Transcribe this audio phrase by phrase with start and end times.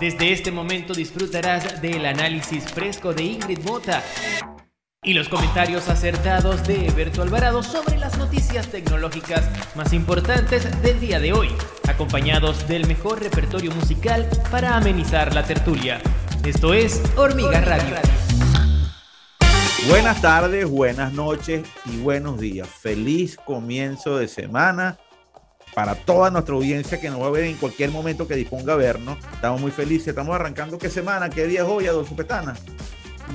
[0.00, 4.02] Desde este momento disfrutarás del análisis fresco de Ingrid Mota
[5.02, 11.20] y los comentarios acertados de Eberto Alvarado sobre las noticias tecnológicas más importantes del día
[11.20, 11.48] de hoy,
[11.88, 16.02] acompañados del mejor repertorio musical para amenizar la tertulia.
[16.44, 17.96] Esto es Hormiga Radio.
[19.88, 22.68] Buenas tardes, buenas noches y buenos días.
[22.68, 24.98] Feliz comienzo de semana
[25.74, 28.76] para toda nuestra audiencia que nos va a ver en cualquier momento que disponga a
[28.76, 29.18] vernos.
[29.32, 30.08] Estamos muy felices.
[30.08, 32.54] Estamos arrancando qué semana, qué día es hoy, Adolfo Petana.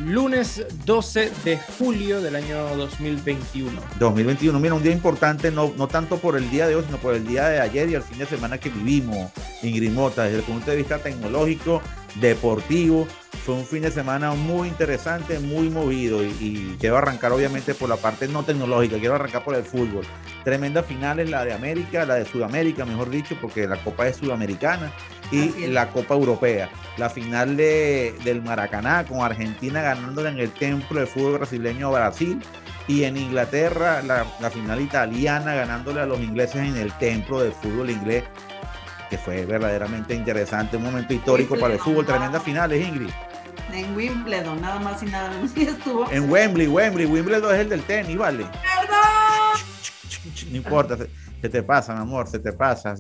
[0.06, 3.82] Lunes 12 de julio del año 2021.
[4.00, 7.16] 2021, mira, un día importante, no, no tanto por el día de hoy, sino por
[7.16, 9.32] el día de ayer y el fin de semana que vivimos,
[9.62, 11.82] Ingrid Mota, desde el punto de vista tecnológico,
[12.16, 13.08] deportivo.
[13.46, 17.98] Fue un fin de semana muy interesante, muy movido y, quiero arrancar obviamente por la
[17.98, 20.06] parte no tecnológica, quiero arrancar por el fútbol.
[20.44, 24.94] Tremenda finales la de América, la de Sudamérica, mejor dicho, porque la Copa es sudamericana
[25.32, 26.70] y la Copa Europea.
[26.98, 32.00] La final de, del Maracaná con Argentina ganándole en el templo de fútbol brasileño a
[32.00, 32.42] Brasil
[32.88, 37.52] y en Inglaterra la, la final italiana ganándole a los ingleses en el templo de
[37.52, 38.24] fútbol inglés
[39.10, 43.10] que fue verdaderamente interesante, un momento histórico para el fútbol, tremendas finales, Ingrid.
[43.74, 45.52] En Wimbledon, nada más y nada menos.
[45.58, 46.10] estuvo.
[46.12, 48.46] En Wembley, Wembley, Wimbledon es el del tenis, ¿vale?
[48.46, 50.52] ¡Perdón!
[50.52, 50.98] No importa,
[51.42, 52.96] se, te pasa, mi amor, se te pasa.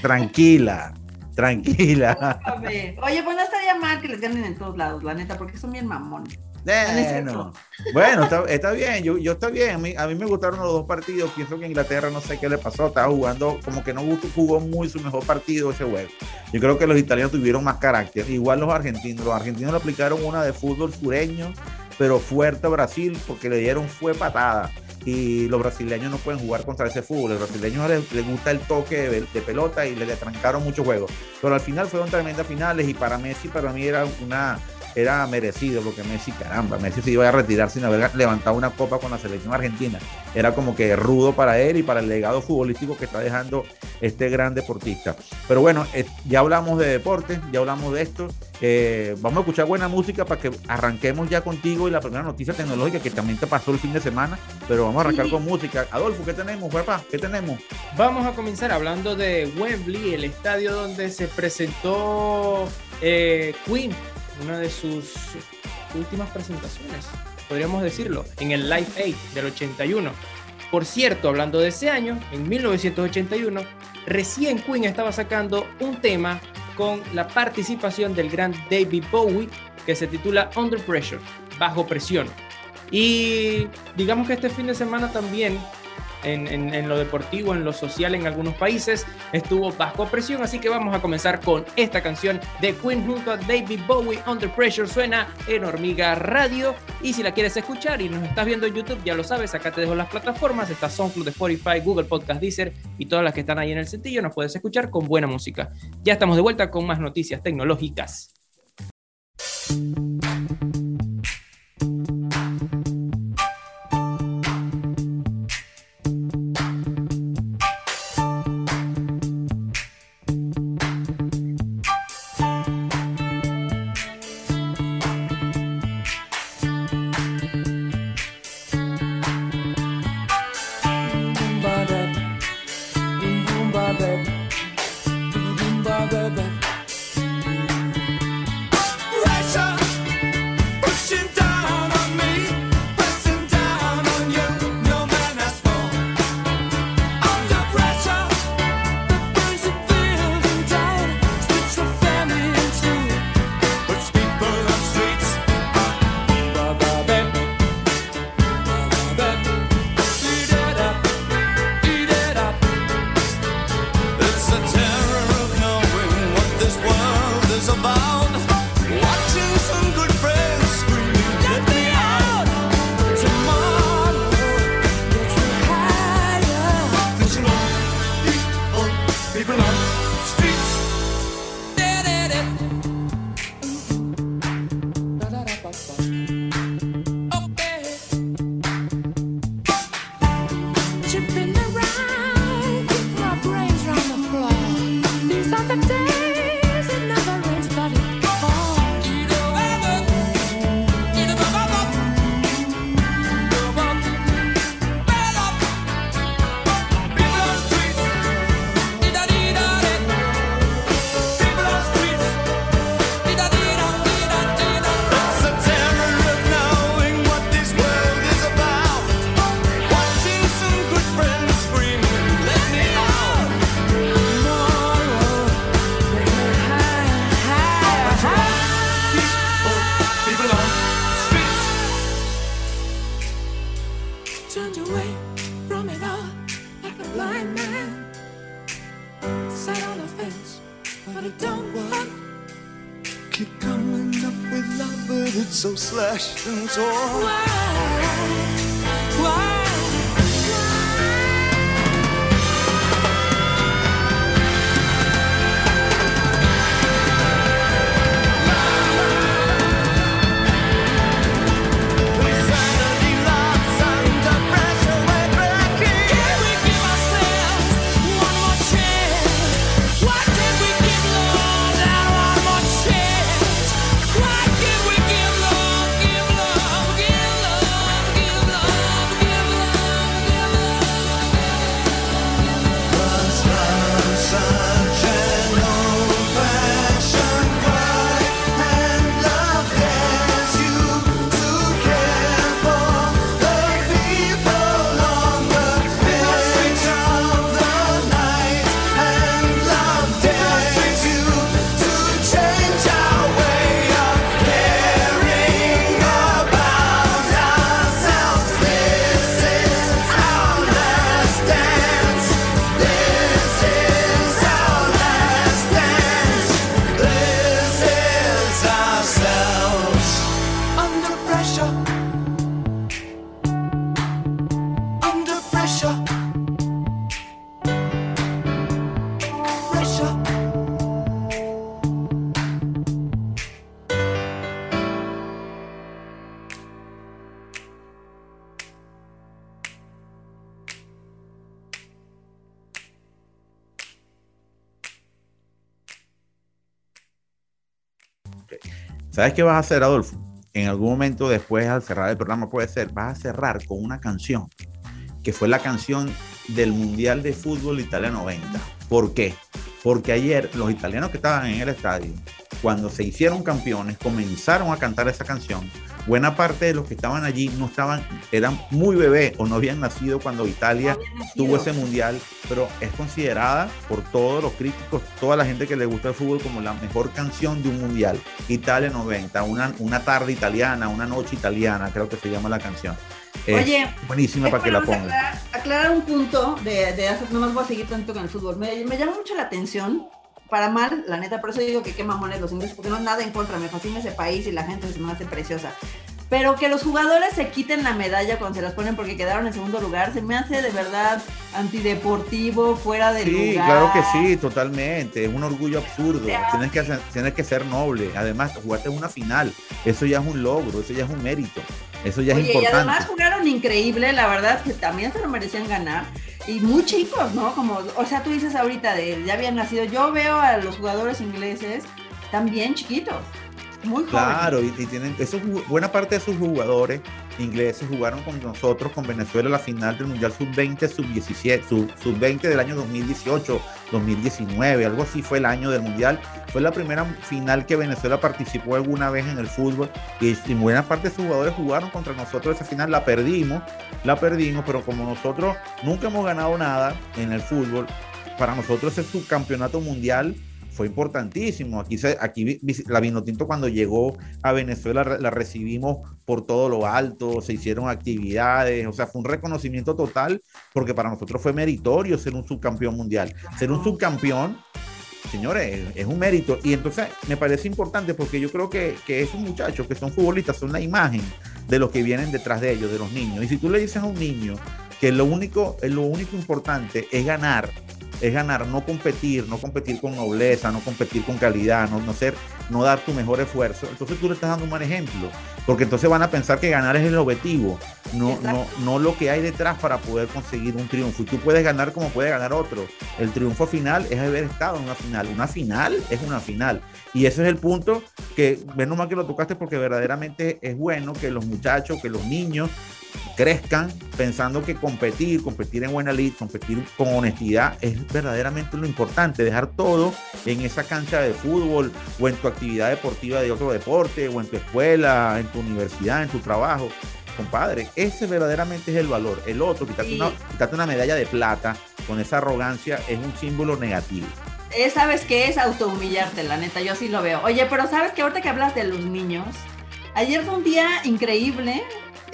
[0.00, 0.94] Tranquila,
[1.34, 2.40] tranquila.
[3.02, 5.72] Oye, pues no estaría mal que les ganen en todos lados, la neta, porque son
[5.72, 6.38] bien mamones.
[6.64, 7.52] Bueno,
[7.92, 9.74] bueno está, bien, yo, yo está bien.
[9.98, 11.30] A mí, me gustaron los dos partidos.
[11.32, 14.02] Pienso que Inglaterra no sé qué le pasó, estaba jugando como que no
[14.34, 16.08] jugó muy su mejor partido ese juego.
[16.52, 19.26] Yo creo que los italianos tuvieron más carácter, igual los argentinos.
[19.26, 21.52] Los argentinos le aplicaron una de fútbol sureño,
[21.98, 24.70] pero fuerte a Brasil porque le dieron fue patada.
[25.04, 27.32] Y los brasileños no pueden jugar contra ese fútbol.
[27.32, 31.10] Los brasileños les, gusta el toque de, pelota y le, le trancaron muchos juegos.
[31.42, 34.58] Pero al final fueron tremendas finales y para Messi, para mí era una
[34.94, 38.98] era merecido porque Messi, caramba, Messi se iba a retirar sin haber levantado una copa
[38.98, 39.98] con la selección argentina.
[40.34, 43.64] Era como que rudo para él y para el legado futbolístico que está dejando
[44.00, 45.16] este gran deportista.
[45.48, 48.28] Pero bueno, eh, ya hablamos de deporte, ya hablamos de esto.
[48.60, 52.54] Eh, vamos a escuchar buena música para que arranquemos ya contigo y la primera noticia
[52.54, 54.38] tecnológica que también te pasó el fin de semana,
[54.68, 55.86] pero vamos a arrancar con música.
[55.90, 57.02] Adolfo, ¿qué tenemos, papá?
[57.10, 57.58] ¿Qué tenemos?
[57.96, 62.68] Vamos a comenzar hablando de Wembley, el estadio donde se presentó
[63.00, 63.92] eh, Queen
[64.42, 65.14] una de sus
[65.94, 67.06] últimas presentaciones,
[67.48, 70.10] podríamos decirlo, en el Live 8 del 81.
[70.70, 73.62] Por cierto, hablando de ese año, en 1981,
[74.06, 76.40] recién Queen estaba sacando un tema
[76.76, 79.48] con la participación del gran David Bowie
[79.86, 81.20] que se titula Under Pressure,
[81.58, 82.26] bajo presión.
[82.90, 85.58] Y digamos que este fin de semana también
[86.24, 90.94] en, lo deportivo, en lo social en algunos países, estuvo bajo presión, así que vamos
[90.94, 95.64] a comenzar con esta canción de Queen junto a David Bowie, Under Pressure, suena en
[95.64, 99.24] Hormiga Radio, y si la quieres escuchar y nos estás viendo en YouTube, ya lo
[99.24, 103.34] sabes, acá te dejo las plataformas, está SoundCloud, Spotify, Google Podcast, Deezer y todas las
[103.34, 105.72] que están ahí en el sencillo, nos puedes escuchar con buena música.
[106.02, 108.34] Ya estamos de vuelta con más noticias tecnológicas.
[349.14, 350.16] ¿Sabes qué vas a hacer, Adolfo?
[350.54, 354.00] En algún momento después, al cerrar el programa, puede ser, vas a cerrar con una
[354.00, 354.48] canción
[355.22, 356.12] que fue la canción
[356.48, 358.44] del Mundial de Fútbol Italia 90.
[358.88, 359.32] ¿Por qué?
[359.84, 362.12] Porque ayer los italianos que estaban en el estadio,
[362.60, 365.60] cuando se hicieron campeones, comenzaron a cantar esa canción.
[366.06, 369.80] Buena parte de los que estaban allí no estaban, eran muy bebés o no habían
[369.80, 370.98] nacido cuando Italia
[371.34, 375.86] tuvo ese mundial, pero es considerada por todos los críticos, toda la gente que le
[375.86, 378.20] gusta el fútbol como la mejor canción de un mundial.
[378.48, 382.96] Italia 90, una, una tarde italiana, una noche italiana, creo que se llama la canción.
[383.46, 385.04] Es Oye, buenísima para que la pongan.
[385.04, 388.56] Aclarar, aclarar un punto de, de no más voy a seguir tanto con el fútbol.
[388.56, 390.06] Me, me llama mucho la atención,
[390.54, 393.02] para mal, la neta, por eso digo que qué mamones los ingleses, porque no es
[393.02, 395.72] nada en contra, me fascina ese país y la gente se me hace preciosa.
[396.30, 399.52] Pero que los jugadores se quiten la medalla cuando se las ponen porque quedaron en
[399.52, 401.20] segundo lugar, se me hace de verdad
[401.56, 403.66] antideportivo, fuera de Sí, lugar.
[403.66, 405.24] claro que sí, totalmente.
[405.24, 406.20] Es un orgullo absurdo.
[406.52, 408.10] Tienes que, tienes que ser noble.
[408.16, 409.52] Además, jugaste una final.
[409.84, 411.60] Eso ya es un logro, eso ya es un mérito.
[412.04, 412.76] Eso ya es Oye, y importante.
[412.76, 416.04] además jugaron increíble, la verdad que también se lo merecían ganar.
[416.46, 417.54] Y muy chicos, ¿no?
[417.54, 419.84] Como, o sea, tú dices ahorita de ya habían nacido.
[419.84, 421.84] Yo veo a los jugadores ingleses
[422.30, 423.16] también chiquitos,
[423.84, 424.10] muy jóvenes.
[424.10, 427.00] Claro, y, y tienen esos, ju- buena parte de sus jugadores
[427.38, 432.60] ingleses jugaron con nosotros, con Venezuela, la final del Mundial Sub-20, Sub-17, Sub- Sub-20 del
[432.60, 433.60] año 2018,
[433.92, 436.20] 2019, algo así fue el año del Mundial.
[436.52, 440.82] Fue la primera final que Venezuela participó alguna vez en el fútbol y, y buena
[440.82, 443.62] parte de sus jugadores jugaron contra nosotros esa final, la perdimos,
[444.04, 447.86] la perdimos, pero como nosotros nunca hemos ganado nada en el fútbol,
[448.38, 450.34] para nosotros ese subcampeonato mundial
[450.74, 451.80] fue importantísimo.
[451.80, 457.40] Aquí, se, aquí la Vinotinto cuando llegó a Venezuela la recibimos por todo lo alto,
[457.40, 462.34] se hicieron actividades, o sea, fue un reconocimiento total porque para nosotros fue meritorio ser
[462.34, 463.34] un subcampeón mundial.
[463.58, 464.58] Ser un subcampeón,
[465.30, 466.58] señores, es, es un mérito.
[466.64, 470.56] Y entonces me parece importante porque yo creo que, que esos muchachos que son futbolistas
[470.56, 471.22] son la imagen
[471.68, 473.44] de los que vienen detrás de ellos, de los niños.
[473.44, 474.56] Y si tú le dices a un niño
[475.00, 477.70] que lo único, lo único importante es ganar,
[478.26, 482.34] es ganar, no competir, no competir con nobleza, no competir con calidad, no, no ser,
[482.70, 483.86] no dar tu mejor esfuerzo.
[483.90, 485.28] Entonces tú le estás dando un mal ejemplo,
[485.66, 487.78] porque entonces van a pensar que ganar es el objetivo,
[488.14, 491.22] no, no, no lo que hay detrás para poder conseguir un triunfo.
[491.22, 492.86] Y tú puedes ganar como puede ganar otro.
[493.18, 495.28] El triunfo final es haber estado en una final.
[495.28, 496.80] Una final es una final.
[497.12, 498.02] Y ese es el punto
[498.36, 502.24] que, menos mal que lo tocaste porque verdaderamente es bueno que los muchachos, que los
[502.24, 502.70] niños
[503.36, 509.42] crezcan pensando que competir, competir en buena lid, competir con honestidad es verdaderamente lo importante,
[509.44, 510.12] dejar todo
[510.46, 514.46] en esa cancha de fútbol o en tu actividad deportiva de otro deporte o en
[514.46, 516.88] tu escuela, en tu universidad, en tu trabajo.
[517.36, 519.42] Compadre, ese verdaderamente es el valor.
[519.46, 520.16] El otro, quitarte, Sí.
[520.20, 524.26] una, quitarte una medalla de plata con esa arrogancia es un símbolo negativo.
[524.76, 526.80] Eh, ¿Sabes qué es autohumillarte, la neta?
[526.80, 527.40] Yo así lo veo.
[527.42, 529.46] Oye, pero ¿sabes que ahorita que hablas de los niños?
[530.14, 531.82] Ayer fue un día increíble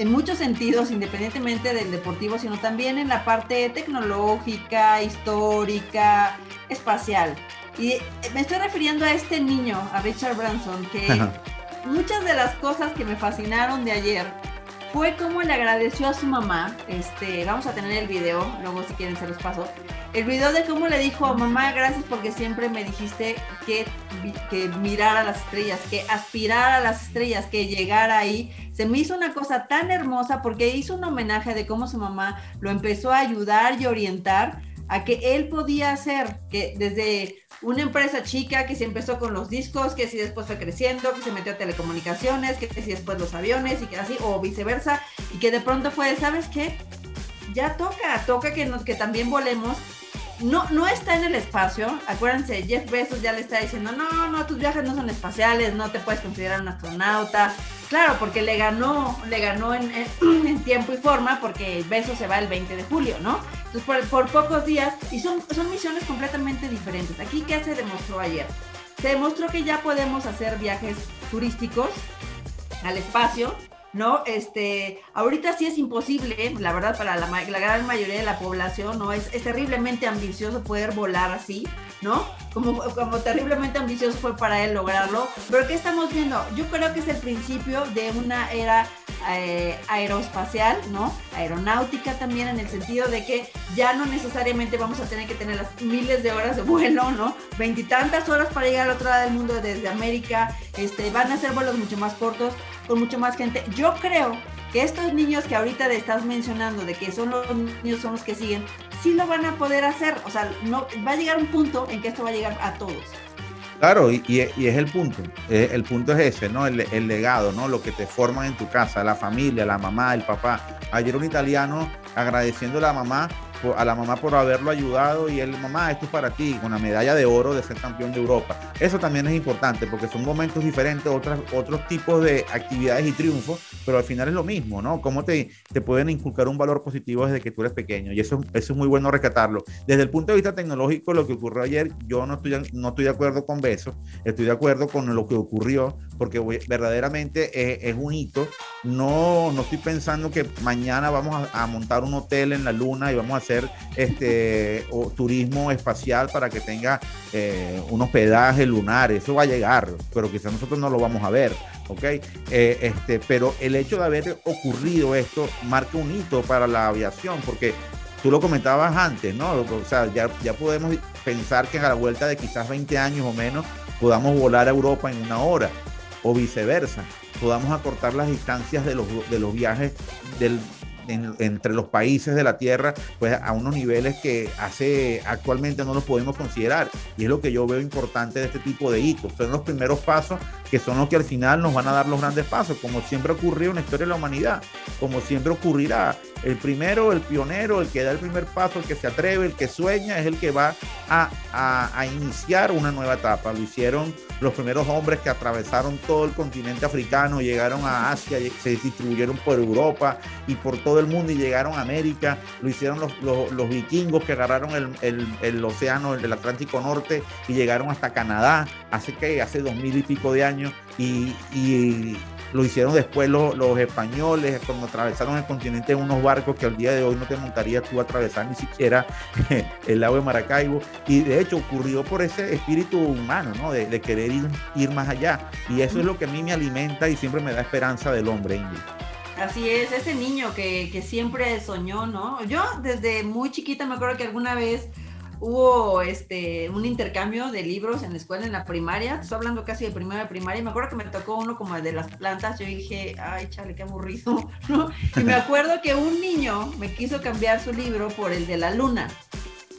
[0.00, 6.38] en muchos sentidos, independientemente del deportivo, sino también en la parte tecnológica, histórica,
[6.70, 7.36] espacial.
[7.78, 8.02] Y eh,
[8.32, 11.30] me estoy refiriendo a este niño, a Richard Branson, que Ajá.
[11.84, 14.26] muchas de las cosas que me fascinaron de ayer
[14.92, 16.76] fue cómo le agradeció a su mamá.
[16.88, 19.66] Este, vamos a tener el video, luego si quieren se los paso.
[20.12, 23.86] El video de cómo le dijo mamá, gracias porque siempre me dijiste que,
[24.50, 28.52] que mirara las estrellas, que aspirara a las estrellas, que llegara ahí.
[28.72, 32.40] Se me hizo una cosa tan hermosa porque hizo un homenaje de cómo su mamá
[32.60, 38.24] lo empezó a ayudar y orientar a que él podía hacer, que desde una empresa
[38.24, 41.52] chica que se empezó con los discos, que si después fue creciendo, que se metió
[41.52, 45.00] a telecomunicaciones, que si después los aviones y que así, o viceversa,
[45.32, 46.76] y que de pronto fue, ¿sabes qué?
[47.54, 49.78] Ya toca, toca que, nos, que también volemos.
[50.40, 54.44] No, no está en el espacio, acuérdense, Jeff Bezos ya le está diciendo, no, no,
[54.46, 57.54] tus viajes no son espaciales, no te puedes considerar un astronauta.
[57.90, 59.90] Claro, porque le ganó, le ganó en,
[60.64, 63.40] tiempo y forma, porque Bezos se va el 20 de julio, ¿no?
[63.66, 67.18] Entonces, por, por pocos días, y son, son misiones completamente diferentes.
[67.18, 68.46] Aquí, ¿qué se demostró ayer?
[69.02, 70.96] Se demostró que ya podemos hacer viajes
[71.32, 71.88] turísticos
[72.84, 73.56] al espacio,
[73.92, 74.22] ¿no?
[74.26, 78.98] Este, ahorita sí es imposible, la verdad, para la, la gran mayoría de la población,
[78.98, 79.12] ¿no?
[79.12, 81.66] Es, es terriblemente ambicioso poder volar así,
[82.00, 82.24] ¿no?
[82.52, 85.28] Como, como terriblemente ambicioso fue para él lograrlo.
[85.50, 86.44] Pero ¿qué estamos viendo?
[86.56, 88.88] Yo creo que es el principio de una era
[89.28, 91.12] eh, aeroespacial, ¿no?
[91.36, 95.56] Aeronáutica también en el sentido de que ya no necesariamente vamos a tener que tener
[95.56, 97.34] las miles de horas de vuelo, ¿no?
[97.58, 101.52] Veintitantas horas para llegar al otro lado del mundo desde América, este, van a ser
[101.52, 102.54] vuelos mucho más cortos,
[102.86, 103.64] con mucho más gente.
[103.74, 104.36] Yo creo
[104.72, 108.22] que estos niños que ahorita te estás mencionando, de que son los niños son los
[108.22, 108.64] que siguen,
[109.02, 110.16] sí lo van a poder hacer.
[110.24, 112.74] O sea, no, va a llegar un punto en que esto va a llegar a
[112.74, 113.04] todos.
[113.80, 115.22] Claro, y, y- es el punto.
[115.48, 116.66] Eh, el punto es ese, ¿no?
[116.66, 117.66] El, el legado, ¿no?
[117.66, 120.60] Lo que te forman en tu casa, la familia, la mamá, el papá.
[120.92, 123.28] Ayer un italiano agradeciendo a la mamá,
[123.76, 126.78] a la mamá por haberlo ayudado y él, mamá, esto es para ti, con la
[126.78, 128.58] medalla de oro de ser campeón de Europa.
[128.80, 133.60] Eso también es importante porque son momentos diferentes, otras, otros tipos de actividades y triunfos,
[133.84, 135.00] pero al final es lo mismo, ¿no?
[135.00, 138.40] Cómo te, te pueden inculcar un valor positivo desde que tú eres pequeño y eso,
[138.54, 139.62] eso es muy bueno rescatarlo.
[139.86, 143.04] Desde el punto de vista tecnológico, lo que ocurrió ayer, yo no estoy, no estoy
[143.04, 147.96] de acuerdo con Beso, estoy de acuerdo con lo que ocurrió, porque verdaderamente es, es
[147.98, 148.46] un hito.
[148.82, 153.14] No, no estoy pensando que mañana vamos a, montar un hotel en la luna y
[153.14, 154.84] vamos a hacer este
[155.16, 157.00] turismo espacial para que tenga
[157.32, 159.10] eh, un hospedaje lunar.
[159.10, 161.52] Eso va a llegar, pero quizás nosotros no lo vamos a ver.
[161.88, 162.04] ¿ok?
[162.04, 162.20] Eh,
[162.82, 167.72] este, pero el hecho de haber ocurrido esto marca un hito para la aviación, porque
[168.22, 169.52] tú lo comentabas antes, ¿no?
[169.52, 173.32] O sea, ya, ya podemos pensar que a la vuelta de quizás 20 años o
[173.32, 173.64] menos
[173.98, 175.70] podamos volar a Europa en una hora
[176.22, 177.04] o viceversa,
[177.40, 179.92] podamos acortar las distancias de los, de los viajes
[180.38, 180.58] del,
[181.08, 185.94] en- entre los países de la Tierra, pues a unos niveles que hace actualmente no
[185.94, 186.88] los podemos considerar.
[187.16, 189.32] Y es lo que yo veo importante de este tipo de hitos.
[189.36, 190.38] Son los primeros pasos
[190.70, 193.32] que son los que al final nos van a dar los grandes pasos, como siempre
[193.32, 194.62] ocurrió en la historia de la humanidad,
[195.00, 196.16] como siempre ocurrirá.
[196.42, 199.52] El primero, el pionero, el que da el primer paso, el que se atreve, el
[199.52, 200.74] que sueña, es el que va
[201.08, 203.52] a, a- a iniciar una nueva etapa.
[203.52, 208.70] Lo hicieron los primeros hombres que atravesaron todo el continente africano, llegaron a Asia, se
[208.70, 212.38] distribuyeron por Europa y por todo el mundo y llegaron a América.
[212.62, 217.22] Lo hicieron los, los- los vikingos que agarraron el, el- el océano, el, Atlántico Norte
[217.48, 222.16] y llegaron hasta Canadá hace que hace dos mil y pico de años y, y
[222.52, 226.92] lo hicieron después los, españoles cuando atravesaron el continente en unos barcos que al día
[226.92, 229.06] de hoy no te montarías tú a atravesar ni siquiera
[229.86, 233.72] el lago de Maracaibo y de hecho ocurrió por ese espíritu humano, ¿no?
[233.72, 237.08] De, querer ir, ir más allá y eso es lo que a mí me alimenta
[237.08, 238.80] y siempre me da esperanza del hombre, Ingrid.
[239.38, 242.42] Así es, ese niño que, que siempre soñó, ¿no?
[242.44, 244.88] Yo desde muy chiquita me acuerdo que alguna vez
[245.40, 249.86] hubo este un intercambio de libros en la escuela, en la primaria, estoy hablando casi
[249.86, 252.58] de primera de primaria, y me acuerdo que me tocó uno como de las plantas,
[252.58, 254.90] yo dije, ay, chale, qué aburrido, ¿no?
[255.16, 258.70] Y me acuerdo que un niño me quiso cambiar su libro por el de la
[258.72, 259.08] luna.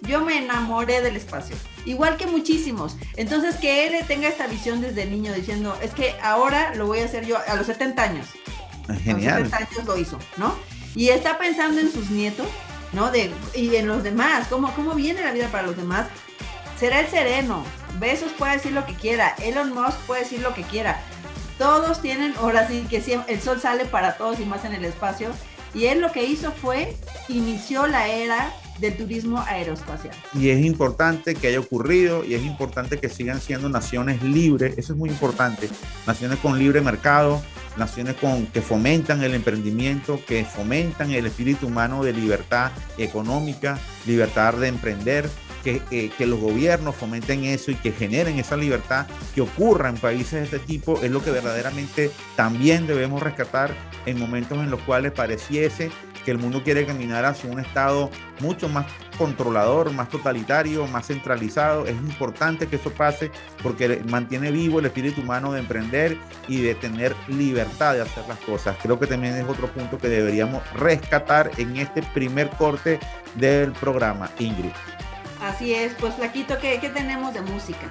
[0.01, 2.97] Yo me enamoré del espacio, igual que muchísimos.
[3.17, 7.05] Entonces, que él tenga esta visión desde niño diciendo, es que ahora lo voy a
[7.05, 8.27] hacer yo a los 70 años.
[8.87, 9.43] A los Genial.
[9.43, 10.55] 70 años lo hizo, ¿no?
[10.95, 12.47] Y está pensando en sus nietos,
[12.93, 13.12] ¿no?
[13.12, 16.07] De, y en los demás, ¿cómo, ¿cómo viene la vida para los demás?
[16.79, 17.63] Será el sereno.
[18.00, 19.36] Besos puede decir lo que quiera.
[19.41, 21.01] Elon Musk puede decir lo que quiera.
[21.57, 25.29] Todos tienen, ahora sí que el sol sale para todos y más en el espacio.
[25.74, 26.95] Y él lo que hizo fue,
[27.29, 30.15] inició la era del turismo aeroespacial.
[30.33, 34.93] y es importante que haya ocurrido y es importante que sigan siendo naciones libres, eso
[34.93, 35.69] es muy importante,
[36.07, 37.43] naciones con libre mercado,
[37.77, 44.55] naciones con, que fomentan el emprendimiento, que fomentan el espíritu humano de libertad económica, libertad
[44.55, 45.29] de emprender,
[45.63, 49.97] que, eh, que los gobiernos fomenten eso y que generen esa libertad que ocurra en
[49.97, 53.75] países de este tipo es lo que verdaderamente también debemos rescatar
[54.05, 55.91] en momentos en los cuales pareciese
[56.23, 58.09] que el mundo quiere caminar hacia un estado
[58.39, 58.85] mucho más
[59.17, 61.85] controlador, más totalitario, más centralizado.
[61.85, 66.75] Es importante que eso pase porque mantiene vivo el espíritu humano de emprender y de
[66.75, 68.75] tener libertad de hacer las cosas.
[68.81, 72.99] Creo que también es otro punto que deberíamos rescatar en este primer corte
[73.35, 74.71] del programa, Ingrid.
[75.41, 77.89] Así es, pues Flaquito, ¿qué, qué tenemos de música?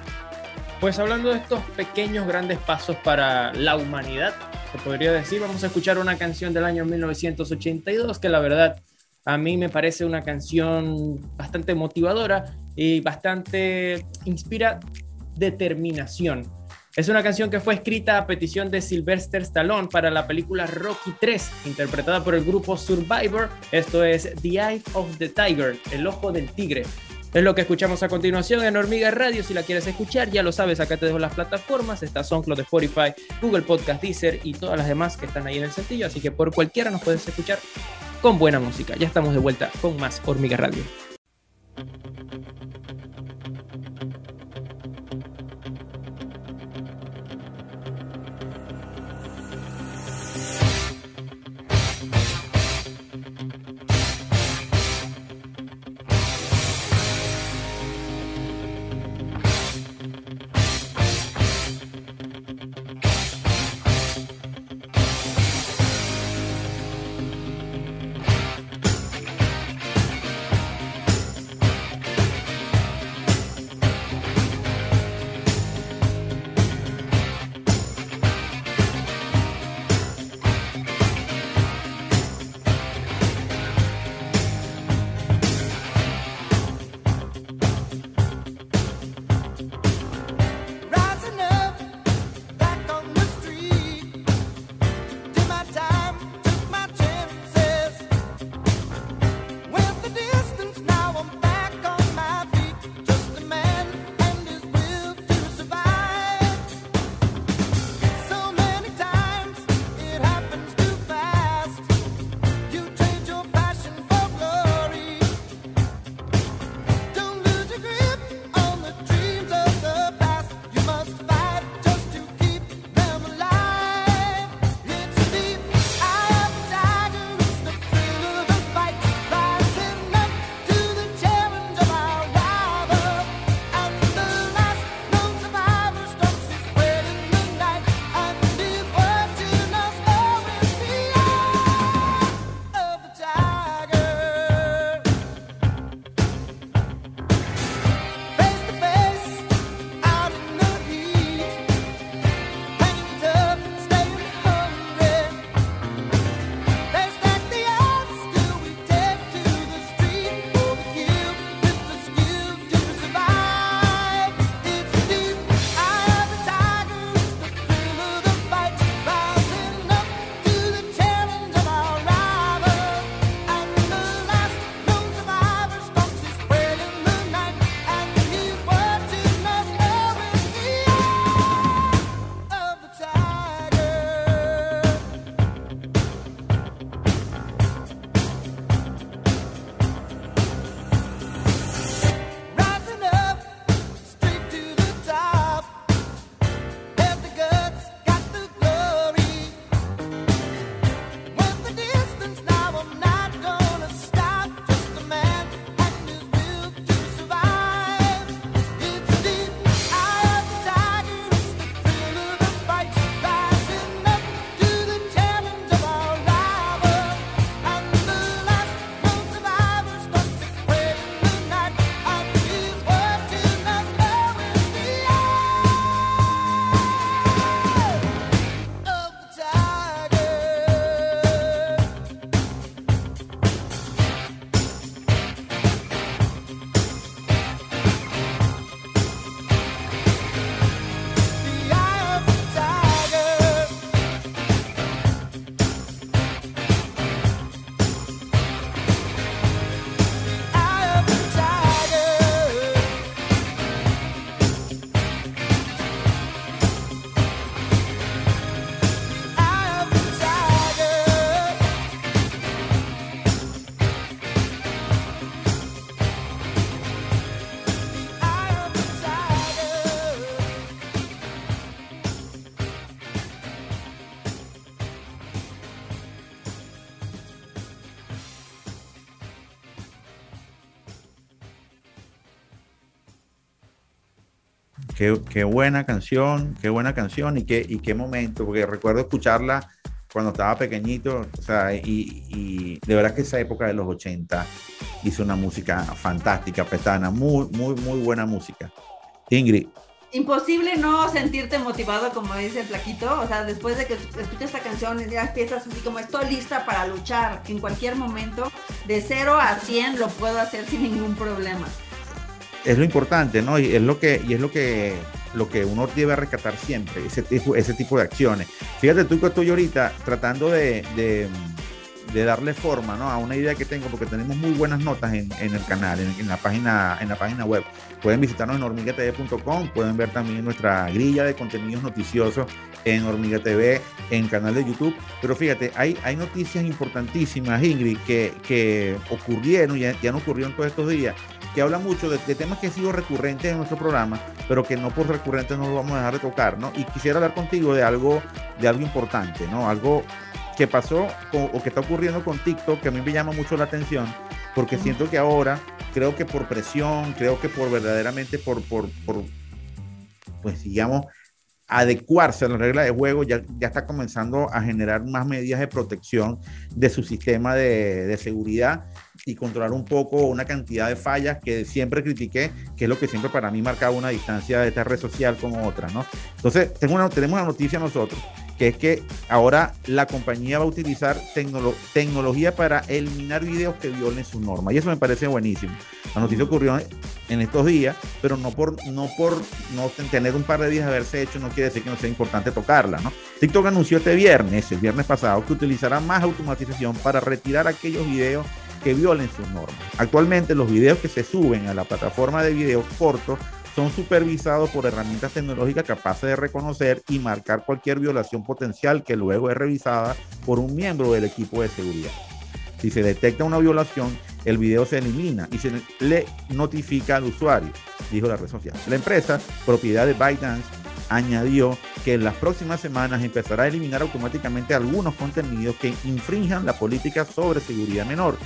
[0.81, 4.33] Pues hablando de estos pequeños grandes pasos para la humanidad,
[4.71, 8.81] se podría decir, vamos a escuchar una canción del año 1982 que la verdad
[9.23, 14.79] a mí me parece una canción bastante motivadora y bastante inspira
[15.35, 16.51] determinación.
[16.95, 21.13] Es una canción que fue escrita a petición de Sylvester Stallone para la película Rocky
[21.19, 23.49] 3, interpretada por el grupo Survivor.
[23.71, 26.85] Esto es The Eye of the Tiger, el ojo del tigre.
[27.33, 29.41] Es lo que escuchamos a continuación en Hormiga Radio.
[29.41, 32.03] Si la quieres escuchar, ya lo sabes, acá te dejo las plataformas.
[32.03, 35.71] Está SoundCloud, Spotify, Google Podcast, Deezer y todas las demás que están ahí en el
[35.71, 36.07] sencillo.
[36.07, 37.59] Así que por cualquiera nos puedes escuchar
[38.21, 38.97] con buena música.
[38.97, 40.83] Ya estamos de vuelta con más Hormiga Radio.
[285.01, 289.67] Qué, qué buena canción, qué buena canción y qué, y qué momento, porque recuerdo escucharla
[290.13, 294.45] cuando estaba pequeñito, o sea, y, y de verdad que esa época de los 80
[295.03, 298.71] hizo una música fantástica, petana, muy, muy, muy buena música.
[299.31, 299.69] Ingrid,
[300.11, 303.21] Imposible no sentirte motivado, como dice el plaquito.
[303.21, 306.85] O sea, después de que escuchas esta canción, ya empiezas así como estoy lista para
[306.85, 308.51] luchar en cualquier momento.
[308.85, 311.65] De 0 a 100 lo puedo hacer sin ningún problema.
[312.65, 313.59] Es lo importante, ¿no?
[313.59, 314.93] Y es lo que, y es lo que,
[315.33, 318.47] lo que uno debe rescatar siempre, ese tipo, ese tipo de acciones.
[318.79, 321.29] Fíjate tú que estoy ahorita tratando de, de,
[322.25, 323.09] darle forma ¿no?
[323.09, 326.37] a una idea que tengo, porque tenemos muy buenas notas en, el canal, en, la
[326.37, 327.63] página, en la página web.
[328.01, 332.47] Pueden visitarnos en hormigatv.com, pueden ver también nuestra grilla de contenidos noticiosos
[332.83, 334.93] en Hormiga TV, en canal de YouTube.
[335.21, 340.67] Pero fíjate, hay, hay noticias importantísimas, Ingrid, que, que ocurrieron, ya, ya no ocurrieron todos
[340.67, 341.15] estos días,
[341.53, 344.77] que habla mucho de, de, temas que han sido recurrentes en nuestro programa, pero que
[344.77, 346.71] no por recurrentes no lo vamos a dejar de tocar, ¿no?
[346.75, 348.21] Y quisiera hablar contigo de algo,
[348.59, 349.69] de algo importante, ¿no?
[349.69, 350.03] Algo
[350.57, 353.65] que pasó o que está ocurriendo con TikTok, que a mí me llama mucho la
[353.65, 354.05] atención,
[354.53, 355.59] porque siento que ahora,
[355.93, 359.23] creo que por presión, creo que por verdaderamente, por, por, por
[360.41, 361.05] pues digamos,
[361.71, 365.67] adecuarse a las reglas de juego, ya, ya está comenzando a generar más medidas de
[365.67, 366.37] protección
[366.75, 368.85] de su sistema de, de seguridad
[369.25, 373.07] y controlar un poco una cantidad de fallas que siempre critiqué, que es lo que
[373.07, 376.05] siempre para mí marcaba una distancia de esta red social con otra, ¿no?
[376.35, 378.19] Entonces, tengo una, tenemos una noticia nosotros,
[378.61, 383.89] que es que ahora la compañía va a utilizar tecnolo tecnología para eliminar videos que
[383.89, 384.75] violen sus normas.
[384.75, 385.75] Y eso me parece buenísimo.
[386.13, 386.79] La noticia ocurrió
[387.29, 389.35] en estos días, pero no por no por
[389.75, 392.07] no tener un par de días de haberse hecho no quiere decir que no sea
[392.07, 393.11] importante tocarla, ¿no?
[393.39, 398.45] TikTok anunció este viernes, el viernes pasado, que utilizará más automatización para retirar aquellos videos
[398.83, 399.75] que violen sus normas.
[399.97, 403.39] Actualmente los videos que se suben a la plataforma de videos cortos
[403.75, 409.49] son supervisados por herramientas tecnológicas capaces de reconocer y marcar cualquier violación potencial que luego
[409.49, 412.11] es revisada por un miembro del equipo de seguridad.
[412.79, 417.69] Si se detecta una violación, el video se elimina y se le notifica al usuario,
[418.11, 418.75] dijo la red social.
[418.87, 420.65] La empresa, propiedad de ByteDance,
[421.09, 426.73] añadió que en las próximas semanas empezará a eliminar automáticamente algunos contenidos que infrinjan la
[426.73, 428.37] política sobre seguridad menor,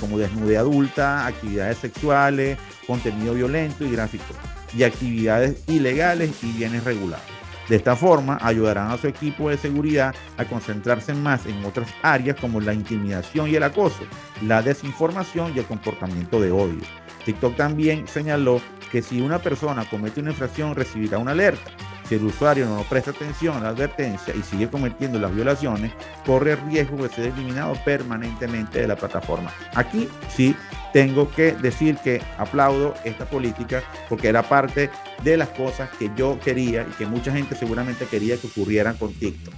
[0.00, 4.34] como desnude adulta, actividades sexuales, contenido violento y gráfico,
[4.74, 7.24] y actividades ilegales y bienes regulados.
[7.68, 12.36] De esta forma, ayudarán a su equipo de seguridad a concentrarse más en otras áreas
[12.40, 14.04] como la intimidación y el acoso,
[14.42, 16.80] la desinformación y el comportamiento de odio.
[17.26, 21.70] TikTok también señaló que si una persona comete una infracción recibirá una alerta.
[22.08, 25.92] Si el usuario no presta atención a la advertencia y sigue cometiendo las violaciones,
[26.24, 29.52] corre el riesgo de ser eliminado permanentemente de la plataforma.
[29.74, 30.56] Aquí sí
[30.94, 34.88] tengo que decir que aplaudo esta política porque era parte
[35.22, 39.12] de las cosas que yo quería y que mucha gente seguramente quería que ocurrieran con
[39.12, 39.52] TikTok.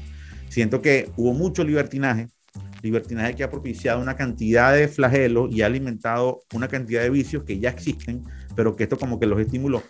[0.48, 2.30] Siento que hubo mucho libertinaje,
[2.82, 7.44] libertinaje que ha propiciado una cantidad de flagelos y ha alimentado una cantidad de vicios
[7.44, 8.24] que ya existen,
[8.56, 9.84] pero que esto como que los estimuló.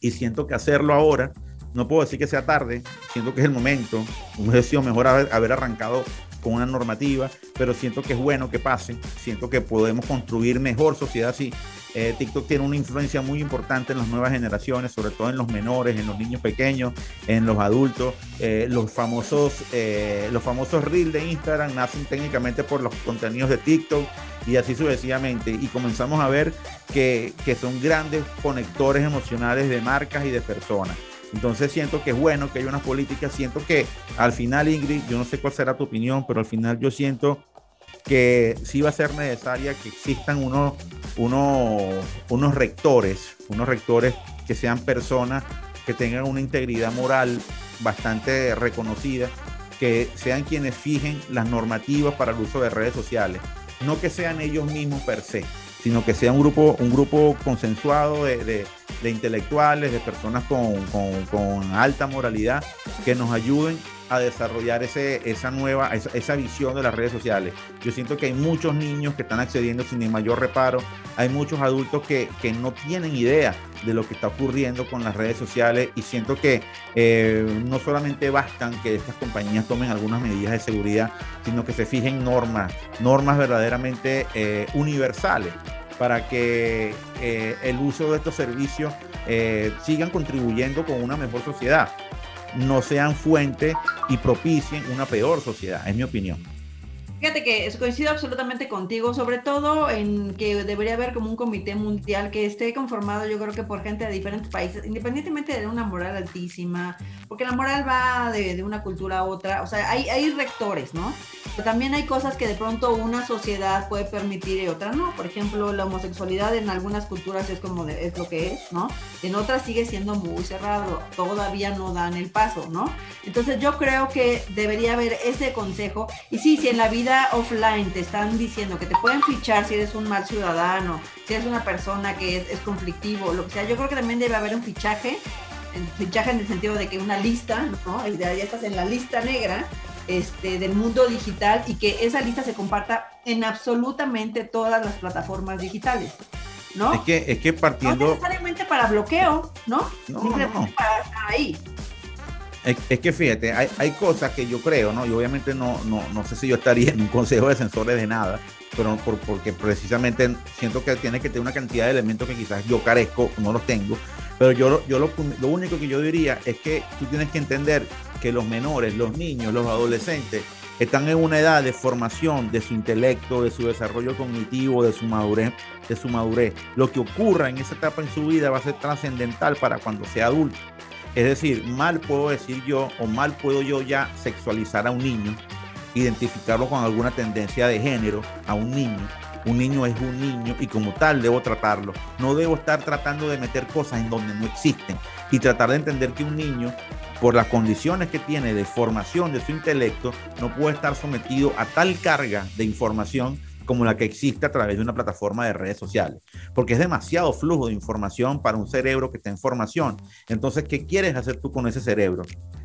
[0.00, 1.32] Y siento que hacerlo ahora,
[1.74, 2.82] no puedo decir que sea tarde,
[3.12, 4.04] siento que es el momento,
[4.38, 6.04] hubiese sido mejor haber, arrancado
[6.40, 10.96] con una normativa, pero siento que es bueno que pase, siento que podemos construir mejor
[10.96, 11.52] sociedad así.
[11.96, 15.46] Eh, TikTok tiene una influencia muy importante en las nuevas generaciones, sobre todo en los
[15.48, 16.92] menores, en los niños pequeños,
[17.28, 18.14] en los adultos.
[18.40, 23.58] Eh, los famosos, eh, los famosos reels de Instagram nacen técnicamente por los contenidos de
[23.58, 24.04] TikTok
[24.44, 25.52] y así sucesivamente.
[25.52, 26.52] Y comenzamos a ver
[26.92, 30.96] que son grandes conectores emocionales de marcas y de personas.
[31.34, 35.18] Entonces siento que es bueno que haya unas políticas, siento que al final, Ingrid, yo
[35.18, 37.42] no sé cuál será tu opinión, pero al final yo siento
[38.04, 40.74] que sí va a ser necesaria que existan unos,
[41.16, 44.14] unos, unos rectores, unos rectores
[44.46, 45.42] que sean personas
[45.84, 47.40] que tengan una integridad moral
[47.80, 49.28] bastante reconocida,
[49.80, 53.40] que sean quienes fijen las normativas para el uso de redes sociales,
[53.84, 55.44] no que sean ellos mismos per se,
[55.82, 58.66] sino que sea un grupo, un grupo consensuado de, de,
[59.02, 60.74] de intelectuales, de personas con,
[61.30, 62.64] con, alta moralidad,
[63.04, 63.78] que nos ayuden
[64.10, 67.54] a desarrollar ese, esa nueva, esa, visión de las redes sociales.
[67.82, 70.78] Yo siento que hay muchos niños que están accediendo sin el mayor reparo,
[71.16, 73.54] hay muchos adultos que, que no tienen idea
[73.84, 76.62] de lo que está ocurriendo con las redes sociales y siento que
[76.94, 81.12] eh, no solamente bastan que estas compañías tomen algunas medidas de seguridad,
[81.44, 85.52] sino que se fijen normas, normas verdaderamente eh, universales
[85.98, 88.92] para que eh, el uso de estos servicios
[89.26, 91.92] eh, sigan contribuyendo con una mejor sociedad,
[92.56, 93.74] no sean fuente
[94.08, 96.53] y propicien una peor sociedad, es mi opinión.
[97.24, 102.30] Fíjate que coincido absolutamente contigo, sobre todo en que debería haber como un comité mundial
[102.30, 106.16] que esté conformado, yo creo que por gente de diferentes países, independientemente de una moral
[106.16, 110.32] altísima, porque la moral va de, de una cultura a otra, o sea, hay, hay
[110.32, 111.14] rectores, ¿no?
[111.56, 115.14] Pero también hay cosas que de pronto una sociedad puede permitir y otra no.
[115.14, 118.88] Por ejemplo, la homosexualidad en algunas culturas es como de- es lo que es, ¿no?
[119.22, 122.92] En otras sigue siendo muy cerrado, todavía no dan el paso, ¿no?
[123.24, 126.08] Entonces yo creo que debería haber ese consejo.
[126.30, 129.74] Y sí, si en la vida offline te están diciendo que te pueden fichar si
[129.74, 133.64] eres un mal ciudadano, si eres una persona que es, es conflictivo, lo que sea,
[133.64, 135.18] yo creo que también debe haber un fichaje,
[135.98, 138.06] fichaje en el sentido de que una lista, ¿no?
[138.06, 139.66] Y de- ya estás en la lista negra
[140.06, 145.58] este, del mundo digital y que esa lista se comparta en absolutamente todas las plataformas
[145.60, 146.12] digitales,
[146.74, 146.92] ¿no?
[146.92, 149.78] Es que, es que No partiendo, necesariamente para bloqueo, ¿no?
[150.08, 150.68] No, no.
[150.76, 151.56] para estar ahí.
[152.64, 155.04] Es, que fíjate, hay, cosas que yo creo, ¿no?
[155.04, 158.06] Y obviamente no, no, no sé si yo estaría en un consejo de censores de
[158.06, 158.40] nada,
[158.76, 162.64] pero por, porque precisamente siento que tiene que tener una cantidad de elementos que quizás
[162.66, 163.98] yo carezco, no los tengo.
[164.38, 167.86] Pero yo, yo lo, lo único que yo diría es que tú tienes que entender
[168.20, 170.42] que los menores, los niños, los adolescentes,
[170.80, 175.04] están en una edad de formación de su intelecto, de su desarrollo cognitivo, de su
[175.04, 175.52] madurez,
[175.88, 176.54] de su madurez.
[176.74, 180.04] Lo que ocurra en esa etapa en su vida va a ser trascendental para cuando
[180.04, 180.58] sea adulto.
[181.14, 185.36] Es decir, mal puedo decir yo o mal puedo yo ya sexualizar a un niño,
[185.94, 189.08] identificarlo con alguna tendencia de género a un niño.
[189.46, 191.92] Un niño es un niño y como tal debo tratarlo.
[192.18, 194.96] No debo estar tratando de meter cosas en donde no existen
[195.30, 196.74] y tratar de entender que un niño,
[197.20, 201.64] por las condiciones que tiene de formación de su intelecto, no puede estar sometido a
[201.66, 205.78] tal carga de información como la que existe a través de una plataforma de redes
[205.78, 206.22] sociales,
[206.54, 209.96] porque es demasiado flujo de información para un cerebro que está en formación.
[210.28, 212.22] Entonces, ¿qué quieres hacer tú con ese cerebro?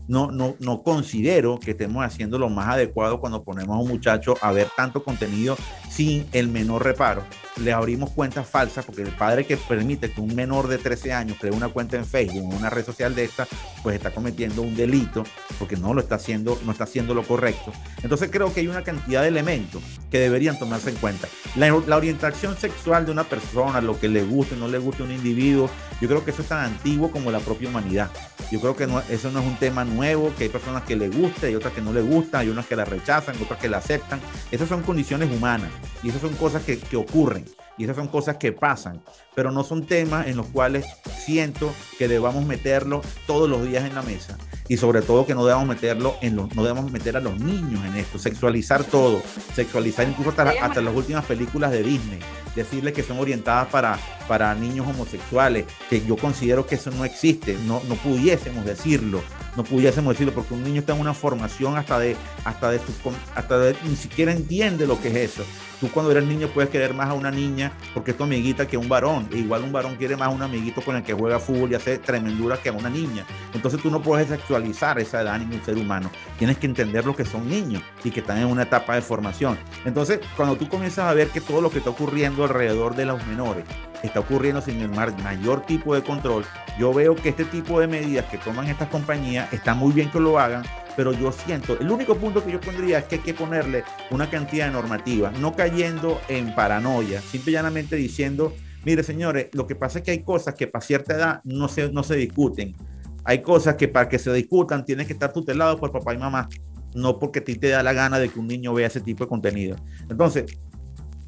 [0.10, 4.34] No, no, no considero que estemos haciendo lo más adecuado cuando ponemos a un muchacho
[4.41, 5.56] a ver tanto contenido
[5.89, 7.24] sin el menor reparo.
[7.58, 11.38] Le abrimos cuentas falsas porque el padre que permite que un menor de 13 años
[11.39, 13.48] cree una cuenta en Facebook, en una red social de esta,
[13.84, 15.24] pues está cometiendo un delito
[15.60, 17.72] porque no lo está haciendo, no está haciendo lo correcto.
[18.02, 21.28] Entonces creo que hay una cantidad de elementos que deberían tomarse en cuenta.
[21.56, 25.06] La, la orientación sexual de una persona, lo que le guste no le guste a
[25.06, 25.69] un individuo,
[26.02, 28.10] yo creo que eso es tan antiguo como la propia humanidad.
[28.52, 29.98] Yo creo que no- eso no es un tema nuevo,
[30.38, 32.75] que hay personas que le gusta y otras que no le gustan, hay unas que
[32.75, 34.19] la rechazan, otras que la aceptan.
[34.51, 35.69] Esas son condiciones humanas
[36.01, 37.45] y esas son cosas que, que ocurren
[37.77, 39.01] y esas son cosas que pasan,
[39.39, 40.86] pero no son temas en los cuales
[41.25, 45.45] siento que debamos meterlo todos los días en la mesa y sobre todo que no
[45.45, 49.23] debamos meterlo en los, no debemos meter a los niños en esto, sexualizar todo,
[49.56, 52.19] sexualizar incluso hasta, hasta las últimas películas de Disney,
[52.54, 53.97] decirles que son orientadas para,
[54.28, 59.21] para niños homosexuales, que yo considero que eso no existe, no, no pudiésemos decirlo,
[59.56, 62.93] no pudiésemos decirlo porque un niño está en una formación hasta de, hasta de su,
[63.02, 65.43] con- hasta de, ni siquiera entiende lo que es eso.
[65.80, 68.75] Tú cuando eres niño puedes querer más a una niña porque es tu amiguita que
[68.75, 69.29] a un varón.
[69.32, 72.60] Igual un varón quiere más un amiguito con el que juega fútbol y hace tremenduras
[72.60, 73.26] que a una niña.
[73.54, 76.10] Entonces tú no puedes sexualizar esa edad en un ser humano.
[76.38, 79.58] Tienes que entender lo que son niños y que están en una etapa de formación.
[79.86, 83.26] Entonces, cuando tú comienzas a ver que todo lo que está ocurriendo alrededor de los
[83.28, 83.65] menores
[84.04, 86.46] está ocurriendo sin el mayor tipo de control,
[86.80, 90.20] yo veo que este tipo de medidas que toman estas compañías está muy bien que
[90.20, 90.63] lo hagan,
[90.96, 94.30] pero yo siento, el único punto que yo pondría es que hay que ponerle una
[94.30, 98.54] cantidad de normativa, no cayendo en paranoia, simple y llanamente diciendo,
[98.89, 101.91] mire señores, lo que pasa es que hay cosas que para cierta edad no se,
[101.91, 102.75] no se discuten.
[103.23, 106.49] Hay cosas que para que se discutan tienen que estar tutelados por papá y mamá,
[106.95, 109.25] no porque a ti te da la gana de que un niño vea ese tipo
[109.25, 109.75] de contenido.
[110.10, 110.58] Entonces,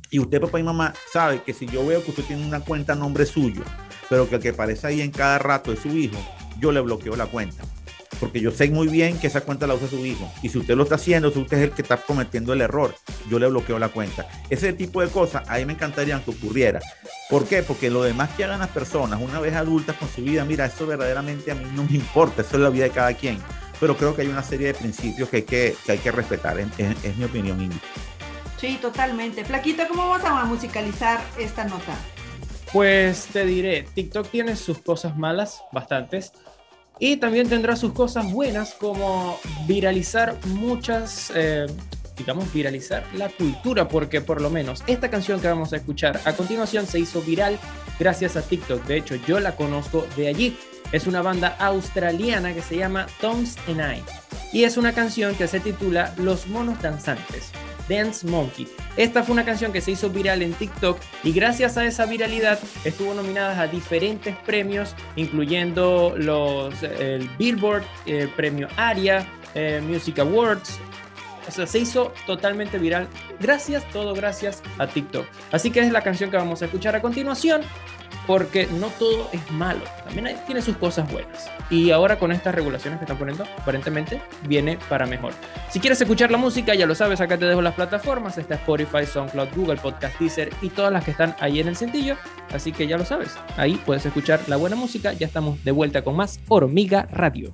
[0.09, 2.93] y usted, papá y mamá, sabe que si yo veo que usted tiene una cuenta
[2.93, 3.61] a nombre suyo,
[4.09, 6.17] pero que el que aparece ahí en cada rato es su hijo,
[6.59, 7.63] yo le bloqueo la cuenta.
[8.19, 10.31] Porque yo sé muy bien que esa cuenta la usa su hijo.
[10.41, 12.95] Y si usted lo está haciendo, si usted es el que está cometiendo el error,
[13.29, 14.27] yo le bloqueo la cuenta.
[14.49, 16.79] Ese tipo de cosas, ahí me encantaría que ocurriera.
[17.31, 17.63] ¿Por qué?
[17.63, 20.85] Porque lo demás que hagan las personas una vez adultas con su vida, mira, eso
[20.85, 23.37] verdaderamente a mí no me importa, eso es la vida de cada quien.
[23.79, 26.59] Pero creo que hay una serie de principios que hay que, que, hay que respetar,
[26.59, 27.71] es, es, es mi opinión.
[28.57, 29.45] Sí, totalmente.
[29.45, 31.95] Flaquito, ¿cómo vas a musicalizar esta nota?
[32.73, 36.33] Pues te diré, TikTok tiene sus cosas malas, bastantes,
[36.99, 41.65] y también tendrá sus cosas buenas como viralizar muchas, eh,
[42.17, 46.33] digamos, viralizar la cultura, porque por lo menos esta canción que vamos a escuchar a
[46.33, 47.57] continuación se hizo viral
[47.99, 48.85] gracias a TikTok.
[48.85, 50.57] De hecho, yo la conozco de allí.
[50.91, 54.03] Es una banda australiana que se llama Toms and I.
[54.51, 57.51] Y es una canción que se titula Los monos danzantes.
[57.87, 58.67] Dance Monkey.
[58.97, 62.59] Esta fue una canción que se hizo viral en TikTok y gracias a esa viralidad
[62.83, 70.79] estuvo nominada a diferentes premios, incluyendo los el Billboard, el premio ARIA, eh, Music Awards.
[71.51, 73.07] O sea, se hizo totalmente viral.
[73.39, 75.25] Gracias, todo gracias a TikTok.
[75.51, 77.61] Así que es la canción que vamos a escuchar a continuación,
[78.25, 79.81] porque no todo es malo.
[80.05, 81.49] También tiene sus cosas buenas.
[81.69, 85.33] Y ahora con estas regulaciones que están poniendo, aparentemente viene para mejor.
[85.69, 88.37] Si quieres escuchar la música, ya lo sabes, acá te dejo las plataformas.
[88.37, 92.15] Está Spotify, SoundCloud, Google Podcast, Deezer y todas las que están ahí en el cintillo.
[92.53, 93.35] Así que ya lo sabes.
[93.57, 95.13] Ahí puedes escuchar la buena música.
[95.13, 97.53] Ya estamos de vuelta con más Hormiga Radio.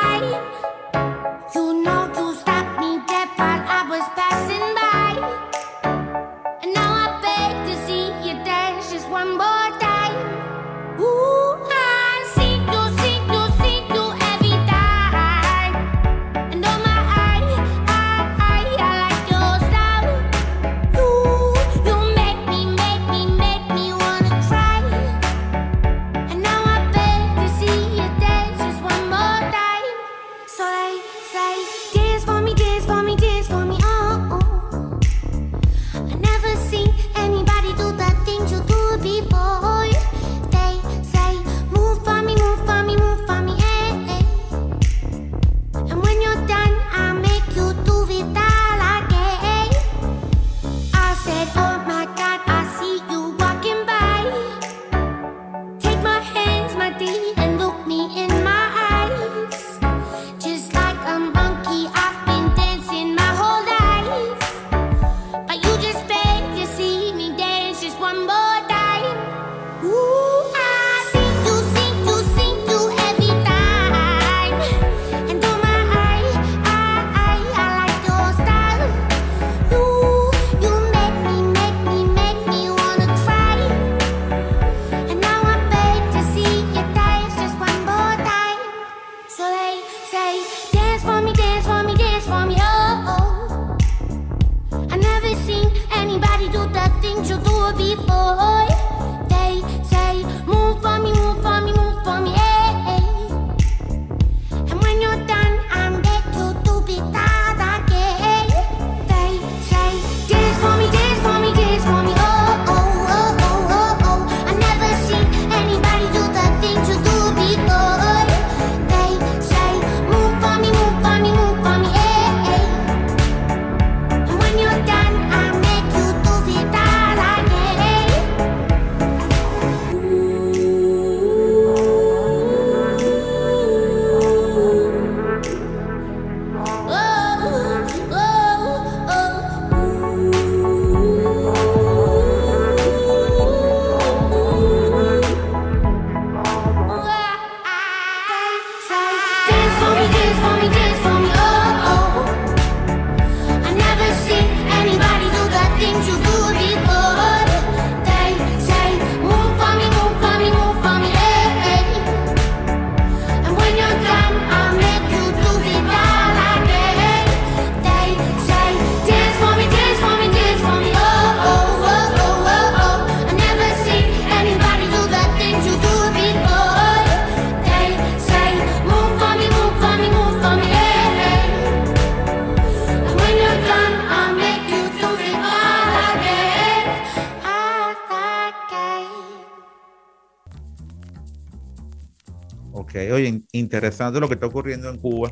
[193.09, 195.31] Oye, in- interesante lo que está ocurriendo en Cuba.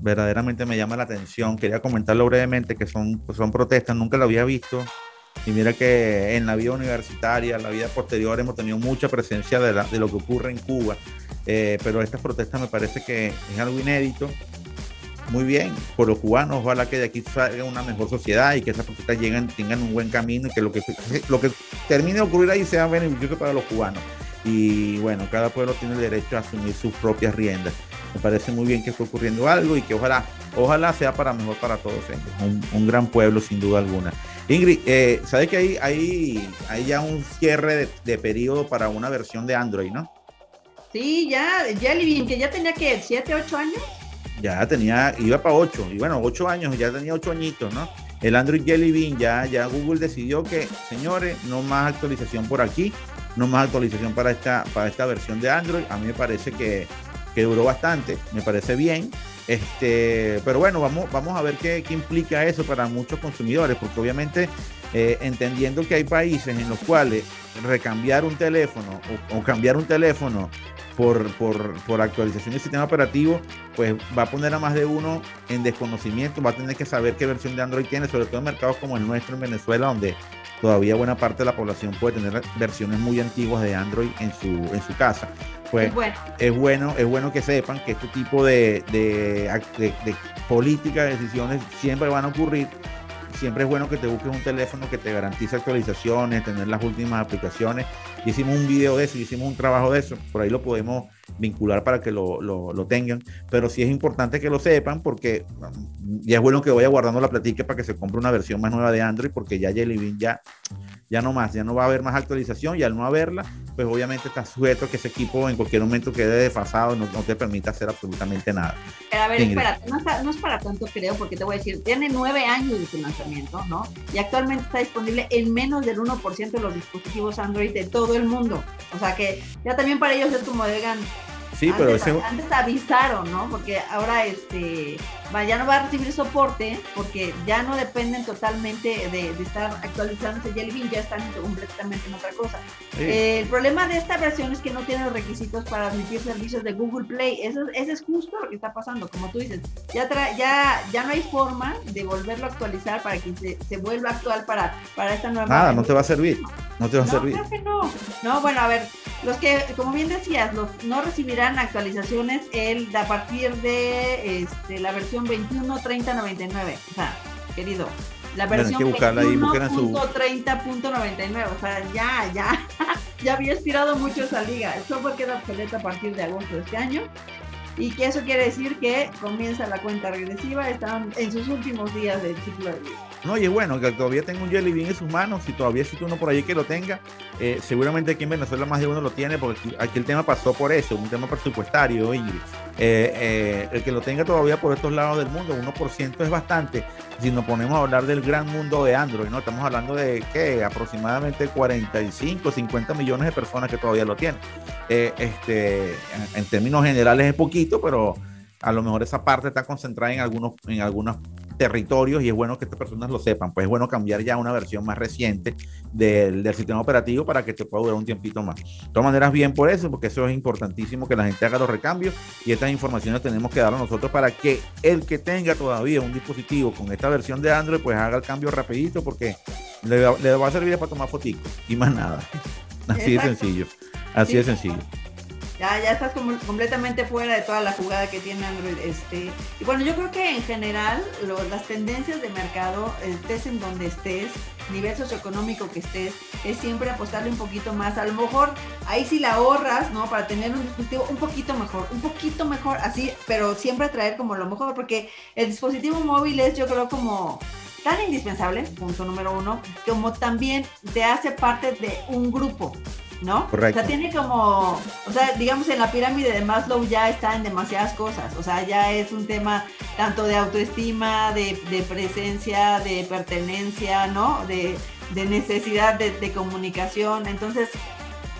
[0.00, 1.56] Verdaderamente me llama la atención.
[1.56, 4.84] Quería comentarlo brevemente que son, pues son protestas, nunca lo había visto.
[5.46, 9.60] Y mira que en la vida universitaria, en la vida posterior, hemos tenido mucha presencia
[9.60, 10.96] de lo que ocurre en Cuba.
[11.46, 14.28] Eh, pero estas protestas me parece que es algo inédito.
[15.30, 18.70] Muy bien, por los cubanos, ojalá que de aquí salga una mejor sociedad y que
[18.70, 20.82] esas protestas lleguen, tengan un buen camino y que lo que,
[21.28, 21.50] lo que
[21.86, 24.02] termine de ocurrir ahí sea beneficioso para los cubanos
[24.48, 27.74] y bueno, cada pueblo tiene el derecho a asumir sus propias riendas.
[28.14, 30.24] Me parece muy bien que esté ocurriendo algo y que ojalá,
[30.56, 32.22] ojalá sea para mejor para todos ellos.
[32.40, 34.12] Un, un gran pueblo sin duda alguna.
[34.48, 39.10] Ingrid, eh, ¿sabes que hay, hay, hay ya un cierre de, de periodo para una
[39.10, 40.10] versión de Android, no?
[40.90, 43.82] Sí, ya, Jelly Bean, que ya tenía que 7, 8 años.
[44.40, 47.88] Ya tenía, iba para 8, y bueno, 8 años, ya tenía 8 añitos, ¿no?
[48.22, 52.92] El Android Jelly Bean, ya, ya Google decidió que, señores, no más actualización por aquí,
[53.36, 55.84] no más actualización para esta, para esta versión de Android.
[55.88, 56.86] A mí me parece que,
[57.34, 59.10] que duró bastante, me parece bien.
[59.46, 63.98] Este, pero bueno, vamos, vamos a ver qué, qué implica eso para muchos consumidores, porque
[63.98, 64.48] obviamente
[64.94, 67.24] eh, entendiendo que hay países en los cuales
[67.62, 69.00] recambiar un teléfono
[69.34, 70.48] o, cambiar un teléfono
[70.96, 73.40] por, por, por actualización del sistema operativo,
[73.76, 77.16] pues va a poner a más de uno en desconocimiento, va a tener que saber
[77.16, 80.14] qué versión de Android tiene, sobre todo en mercados como el nuestro en Venezuela, donde
[80.60, 84.46] todavía buena parte de la población puede tener versiones muy antiguas de Android en su,
[84.74, 85.28] en su casa.
[85.70, 86.14] Pues Es bueno.
[86.38, 90.14] es bueno, es bueno que sepan que este tipo de, de, de- de
[90.48, 92.68] políticas, de decisiones siempre van a ocurrir.
[93.38, 97.24] Siempre es bueno que te busques un teléfono que te garantice actualizaciones, tener las últimas
[97.24, 97.86] aplicaciones.
[98.26, 101.04] Hicimos un video de eso, hicimos un trabajo de eso, por ahí lo podemos
[101.38, 103.22] vincular para que lo, lo- lo tengan.
[103.48, 105.46] Pero sí es importante que lo sepan porque
[106.00, 108.60] mm, ya es bueno que vaya guardando la platica para que se compre una versión
[108.60, 110.40] más nueva de Android porque ya Jelly Bean ya,
[111.10, 113.44] ya no más, ya no va a haber más actualización y al no haberla,
[113.74, 117.22] pues obviamente está sujeto a que ese equipo en cualquier momento quede desfasado, no, no
[117.22, 118.74] te permita hacer absolutamente nada.
[119.10, 121.58] Pero a ver, espérate, no, está- no es para tanto creo, porque te voy a
[121.58, 123.86] decir, tiene nueve años de su lanzamiento, ¿no?
[124.12, 128.24] Y actualmente está disponible en menos del 1% de los dispositivos Android de todo el
[128.24, 128.62] mundo.
[128.94, 130.98] O sea que ya también para ellos es como digan,
[131.58, 133.48] Sí, pero ese, antes avisaron, ¿no?
[133.50, 134.96] Porque ahora este
[135.46, 140.52] ya no va a recibir soporte porque ya no dependen totalmente de, de estar actualizándose
[140.52, 142.58] Jelly Bean, ya están completamente en otra cosa.
[142.96, 146.20] sí, Eh, el problema de esta versión es que no tiene los requisitos para admitir
[146.20, 147.40] servicios de Google Play.
[147.42, 149.08] Eso, eso es justo lo que está pasando.
[149.08, 149.60] Como tú dices,
[149.94, 153.76] ya, tra- ya, ya no hay forma de volverlo a actualizar para que se, se
[153.76, 156.40] vuelva actual para, para esta nueva nada, no te va a servir,
[156.78, 157.34] no te va a no, servir.
[157.34, 157.90] creo que no.
[158.22, 158.86] No, bueno, a ver,
[159.24, 164.92] los que, como bien decías, los no recibirán actualizaciones el a partir de este, la
[164.92, 166.76] versión 21.30.99.
[166.90, 167.16] O sea,
[167.54, 167.88] querido,
[168.36, 171.46] la versión que buscarla ahí, busquen en su- 21.30.99.
[171.56, 172.66] O sea, ya, ya,
[173.22, 174.74] ya había estirado mucho esa liga.
[174.76, 177.02] El software queda obsoleto a partir de agosto de este año.
[177.76, 182.20] Y que eso quiere decir que comienza la cuenta regresiva, están en sus últimos días
[182.22, 183.07] del ciclo de vida.
[183.24, 185.82] No, y es bueno que todavía tenga un Jelly Bean en sus manos, si todavía
[185.82, 187.00] existe uno por ahí que lo tenga,
[187.40, 190.52] eh, seguramente aquí en Venezuela más de uno lo tiene, porque aquí, el tema pasó
[190.52, 192.40] por eso, un tema presupuestario, Ingrid.
[192.78, 196.84] Eh, eh, el que lo tenga todavía por estos lados del mundo, 1% es bastante,
[197.20, 199.40] si nos ponemos a hablar del gran mundo de Android, ¿no?
[199.40, 200.62] Estamos hablando de, ¿qué?
[200.62, 204.40] Aproximadamente 45, 50 millones de personas que todavía lo tienen.
[204.88, 208.14] Eh, este, en, en términos generales es poquito, pero
[208.60, 211.16] a lo mejor esa parte está concentrada en algunos, en algunos
[211.58, 214.52] territorios y es bueno que estas personas lo sepan, pues es bueno cambiar ya una
[214.52, 215.54] versión más reciente
[215.92, 218.56] del, del sistema operativo para que te pueda durar un tiempito más.
[218.56, 221.68] De todas maneras, bien por eso, porque eso es importantísimo que la gente haga los
[221.68, 222.14] recambios
[222.46, 226.72] y estas informaciones tenemos que darlas nosotros para que el que tenga todavía un dispositivo
[226.72, 229.36] con esta versión de Android, pues haga el cambio rapidito porque
[229.82, 232.20] le, va- le va a servir para tomar fotico y más nada.
[232.88, 233.66] Así de sencillo.
[234.14, 234.38] Así Sí.
[234.38, 234.78] de sencillo.
[235.58, 236.12] Ya, ya estás
[236.46, 238.78] completamente fuera de toda la jugada que tiene Android.
[238.78, 239.30] Este.
[239.58, 241.04] Y bueno, yo creo que en general
[241.50, 244.30] las tendencias de mercado, estés en donde estés,
[244.70, 247.98] nivel socioeconómico que estés, es siempre apostarle un poquito más.
[247.98, 248.52] A lo mejor
[248.86, 250.08] ahí sí la ahorras, ¿no?
[250.08, 254.36] Para tener un dispositivo un poquito mejor, un poquito mejor, así, pero siempre traer como
[254.36, 257.40] lo mejor, porque el dispositivo móvil es, yo creo, como
[257.82, 262.72] tan indispensable, punto número uno, como también te hace parte de un grupo.
[263.20, 263.48] ¿No?
[263.48, 263.80] Correcto.
[263.80, 267.42] O sea, tiene como, o sea, digamos en la pirámide de Maslow ya está en
[267.42, 269.64] demasiadas cosas, o sea, ya es un tema
[269.96, 274.44] tanto de autoestima, de, de presencia, de pertenencia, ¿no?
[274.46, 274.78] De,
[275.14, 277.70] de necesidad de, de comunicación, entonces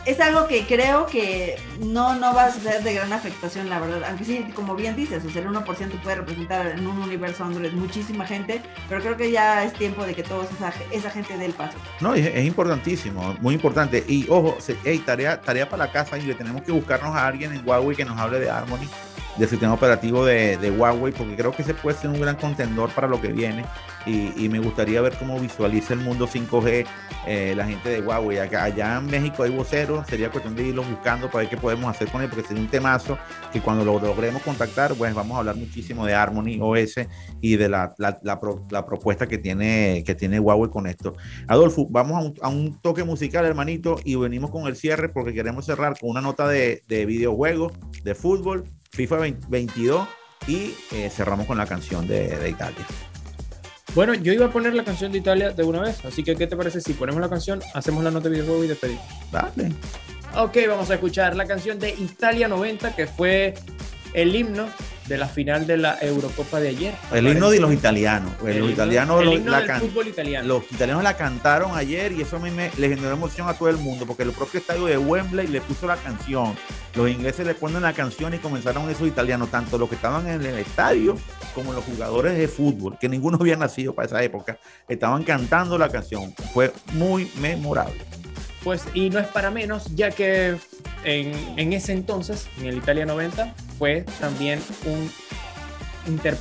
[0.09, 4.05] es algo que creo que no, no va a ser de gran afectación, la verdad.
[4.09, 7.73] Aunque sí, como bien dices, o sea, el 1% puede representar en un universo Android
[7.73, 11.45] muchísima gente, pero creo que ya es tiempo de que toda esa, esa gente dé
[11.45, 11.77] el paso.
[12.01, 14.03] No, es, es importantísimo, muy importante.
[14.09, 17.53] Y ojo, hey, tarea, tarea para la casa y le tenemos que buscarnos a alguien
[17.53, 18.89] en Huawei que nos hable de Harmony,
[19.39, 23.07] del sistema operativo de, Huawei, porque creo que ese puede ser un gran contendor para
[23.07, 23.65] lo que viene.
[24.07, 26.87] Y, me gustaría ver cómo visualiza el mundo 5G
[27.27, 28.39] eh, la gente de Huawei.
[28.39, 31.91] Acá, allá en México hay voceros, sería cuestión de irlos buscando para ver qué podemos
[31.91, 33.19] hacer con él, porque sería un temazo
[33.53, 36.95] que cuando lo logremos contactar, pues vamos a hablar muchísimo de Harmony OS
[37.43, 41.15] y de la, la, la pro- la propuesta que tiene, que tiene Huawei con esto.
[41.47, 45.99] Adolfo, vamos a un, toque musical, hermanito, y venimos con el cierre porque queremos cerrar
[46.01, 47.73] con una nota de videojuegos,
[48.03, 48.65] de fútbol,
[48.99, 50.09] FIFA 20 22
[50.49, 52.85] y eh, cerramos con la canción de, de Italia.
[53.95, 56.49] Bueno, yo iba a poner la canción de Italia de una vez, así que ¿qué
[56.49, 59.05] te parece si ponemos la canción, hacemos la nota de videojuego y despedimos?
[59.31, 59.73] Dale.
[60.37, 63.55] Ok, vamos a escuchar la canción de Italia 90, que fue
[64.15, 64.69] el himno
[65.09, 66.95] de la final de la Eurocopa de ayer.
[67.13, 68.33] El himno de los italianos.
[68.39, 70.47] pues, El los italianos el lo- himno la del can- fútbol italiano.
[70.49, 73.69] Los italianos la cantaron ayer y eso a mí me le generó emoción a todo
[73.69, 76.55] el mundo porque el propio estadio de Wembley le puso la canción.
[76.95, 80.45] Los ingleses le ponen la canción y comenzaron esos italianos, tanto los que estaban en
[80.45, 81.17] el estadio
[81.55, 85.89] como los jugadores de fútbol, que ninguno había nacido para esa época, estaban cantando la
[85.89, 86.35] canción.
[86.53, 88.01] Fue muy memorable.
[88.65, 90.57] Pues, y no es para menos, ya que
[91.05, 94.61] en, en ese entonces, en el Italia 90, fue también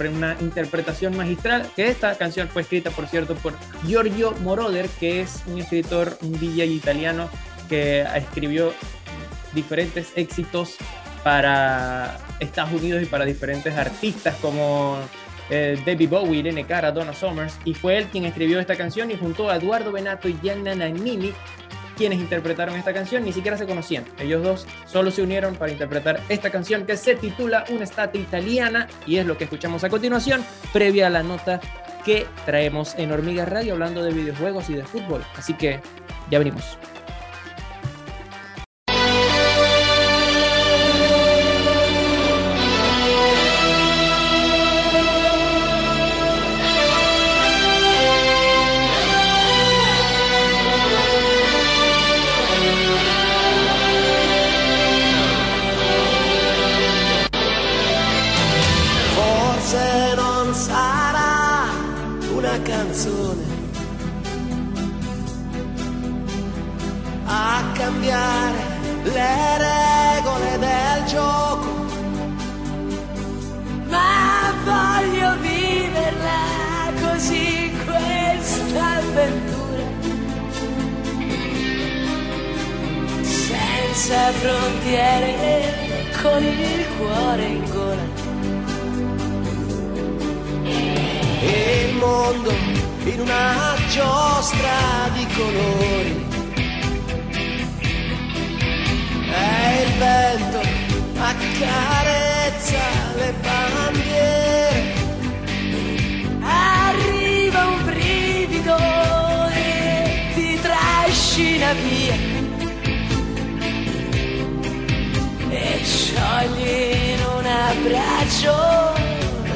[0.09, 3.53] una interpretación magistral, que esta canción fue escrita, por cierto, por
[3.85, 7.29] Giorgio Moroder, que es un escritor, un DJ italiano
[7.67, 8.73] que escribió
[9.53, 10.75] diferentes éxitos
[11.23, 14.97] para Estados Unidos y para diferentes artistas como
[15.49, 19.17] eh, David Bowie, Irene Cara, Donna Summers, y fue él quien escribió esta canción y
[19.17, 21.33] junto a Eduardo Benato y Gianna Nannini,
[21.97, 24.05] quienes interpretaron esta canción, ni siquiera se conocían.
[24.19, 29.17] Ellos dos solo se unieron para interpretar esta canción que se titula Un'estate italiana y
[29.17, 31.59] es lo que escuchamos a continuación, previa a la nota
[32.05, 35.25] que traemos en Hormiga Radio hablando de videojuegos y de fútbol.
[35.35, 35.81] Así que
[36.29, 36.77] ya venimos.
[84.07, 88.05] Senza frontiere, con il cuore in gola.
[91.41, 92.51] e il mondo
[93.03, 96.25] in una giostra di colori.
[99.29, 100.61] E il vento
[101.17, 102.79] accarezza
[103.17, 104.93] le bandiere.
[106.39, 108.77] Arriva un brivido
[109.49, 112.26] e ti trascina via.
[116.17, 118.57] Sciogli in un abbraccio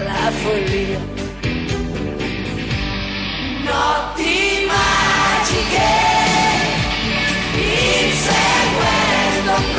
[0.05, 1.01] la follia.
[3.63, 5.89] Notti magiche,
[8.13, 9.73] inseguendo un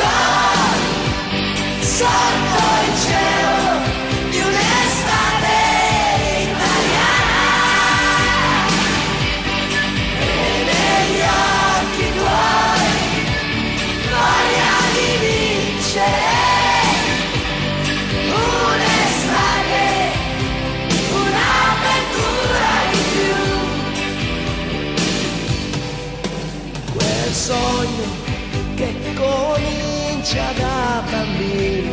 [30.32, 31.92] comincia da bambino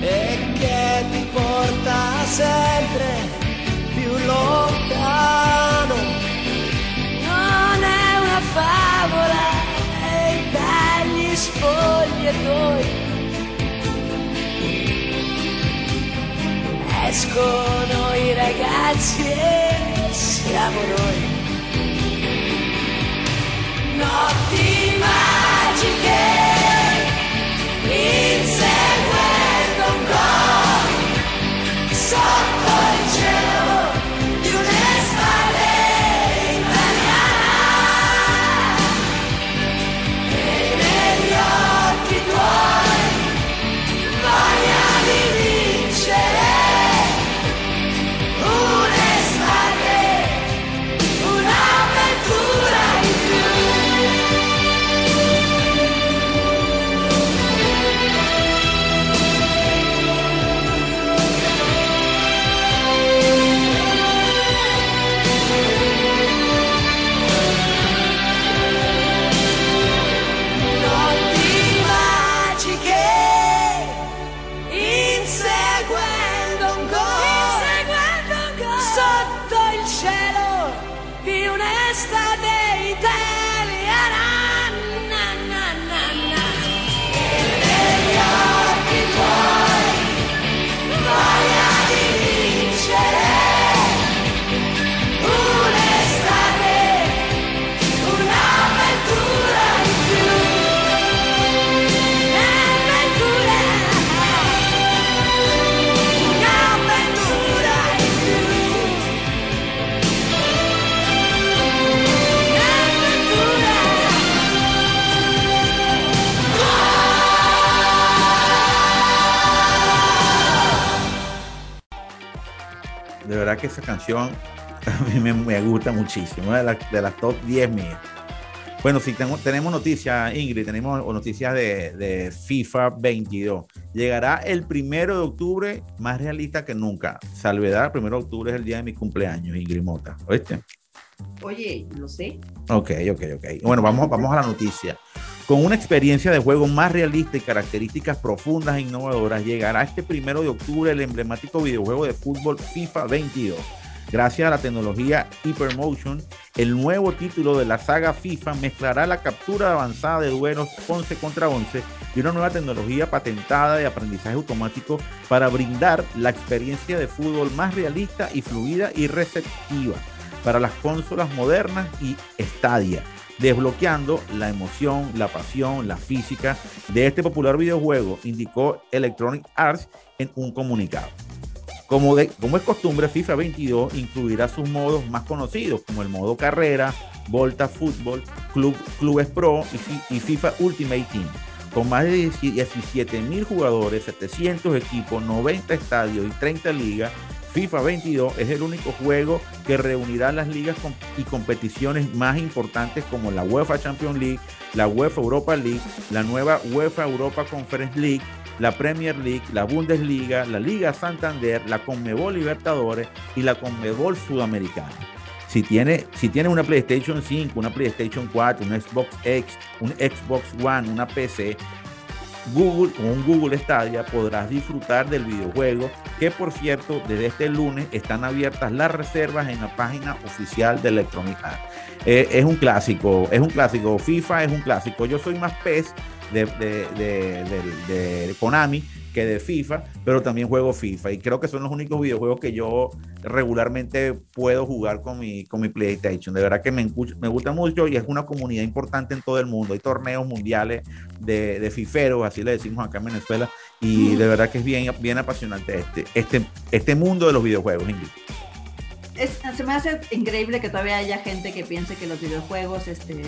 [0.00, 3.06] e che ti porta sempre
[3.94, 5.94] più lontano.
[7.26, 9.46] Non è una favola
[10.02, 13.06] e dagli spogliatoi
[17.08, 21.27] escono i ragazzi e siamo noi.
[24.26, 26.47] Optimal de quem?
[123.58, 124.30] Que esa canción
[124.86, 127.98] a mí me, me gusta muchísimo, de, las- de las top 10 mías.
[128.82, 133.64] Bueno, sí, tengo- tenemos noticias, Ingrid, tenemos noticias de, de FIFA 22.
[133.92, 137.18] Llegará el primero de octubre, más realista que nunca.
[137.34, 140.16] Salvedad, el primero de octubre es el día de mi cumpleaños, Ingrid Mota.
[140.28, 140.60] ¿Oíste?
[141.42, 142.38] Oye, lo sé.
[142.70, 143.44] Ok, ok, ok.
[143.64, 144.96] Bueno, vamos, vamos a la noticia.
[145.48, 150.42] Con una experiencia de juego más realista y características profundas e innovadoras, llegará este primero
[150.42, 153.56] de octubre el emblemático videojuego de fútbol FIFA 22.
[154.12, 156.22] Gracias a la tecnología Hypermotion,
[156.54, 161.48] el nuevo título de la saga FIFA mezclará la captura avanzada de duelos 11 contra
[161.48, 161.82] 11
[162.14, 164.98] y una nueva tecnología patentada de aprendizaje automático
[165.30, 169.94] para brindar la experiencia de fútbol más realista y fluida y receptiva
[170.44, 173.02] para las consolas modernas y Stadia,
[173.38, 176.56] desbloqueando la emoción, la pasión, la física
[176.88, 181.06] de este popular videojuego, indicó Electronic Arts en un comunicado.
[181.86, 186.36] Como, de- como es costumbre, FIFA 22 incluirá sus modos más conocidos, como el modo
[186.36, 186.92] carrera,
[187.28, 188.22] Volta Fútbol,
[188.52, 189.62] Club, Clubes Pro
[190.10, 191.26] y, y FIFA Ultimate Team.
[191.72, 197.12] Con más de 17 mil jugadores, 700 equipos, 90 estadios y 30 ligas,
[197.52, 200.76] FIFA 22 es el único juego que reunirá las ligas
[201.16, 204.40] y competiciones más importantes como la UEFA Champions League,
[204.74, 205.80] la UEFA Europa League,
[206.10, 208.22] la nueva UEFA Europa Conference League,
[208.58, 214.90] la Premier League, la Bundesliga, la Liga Santander, la Conmebol Libertadores y la Conmebol Sudamericana.
[215.48, 220.44] Si tiene, si tiene una PlayStation 5, una PlayStation 4, un Xbox X, un Xbox
[220.62, 221.56] One, una PC,
[222.54, 227.86] Google o un Google Stadia podrás disfrutar del videojuego que por cierto desde este lunes
[227.92, 231.58] están abiertas las reservas en la página oficial de Electronic Arts.
[232.06, 235.06] Eh, es un clásico, es un clásico, FIFA es un clásico.
[235.06, 235.52] Yo soy más
[236.32, 237.44] de, de, de-
[237.88, 238.82] de- de Konami
[239.12, 242.52] que de FIFA, pero también juego FIFA y creo que son los únicos videojuegos que
[242.52, 242.90] yo
[243.22, 246.34] regularmente puedo jugar con mi, con mi PlayStation.
[246.34, 249.46] De verdad que me, me gusta mucho y es una comunidad importante en todo el
[249.46, 249.74] mundo.
[249.74, 250.82] Hay torneos mundiales
[251.20, 253.50] de, de fiferos, así le decimos acá en Venezuela,
[253.80, 257.88] y de verdad que es bien, bien apasionante este, este, este mundo de los videojuegos,
[257.88, 258.08] Ingrid.
[259.56, 263.24] Se me hace increíble que todavía haya gente que piense que los videojuegos, este,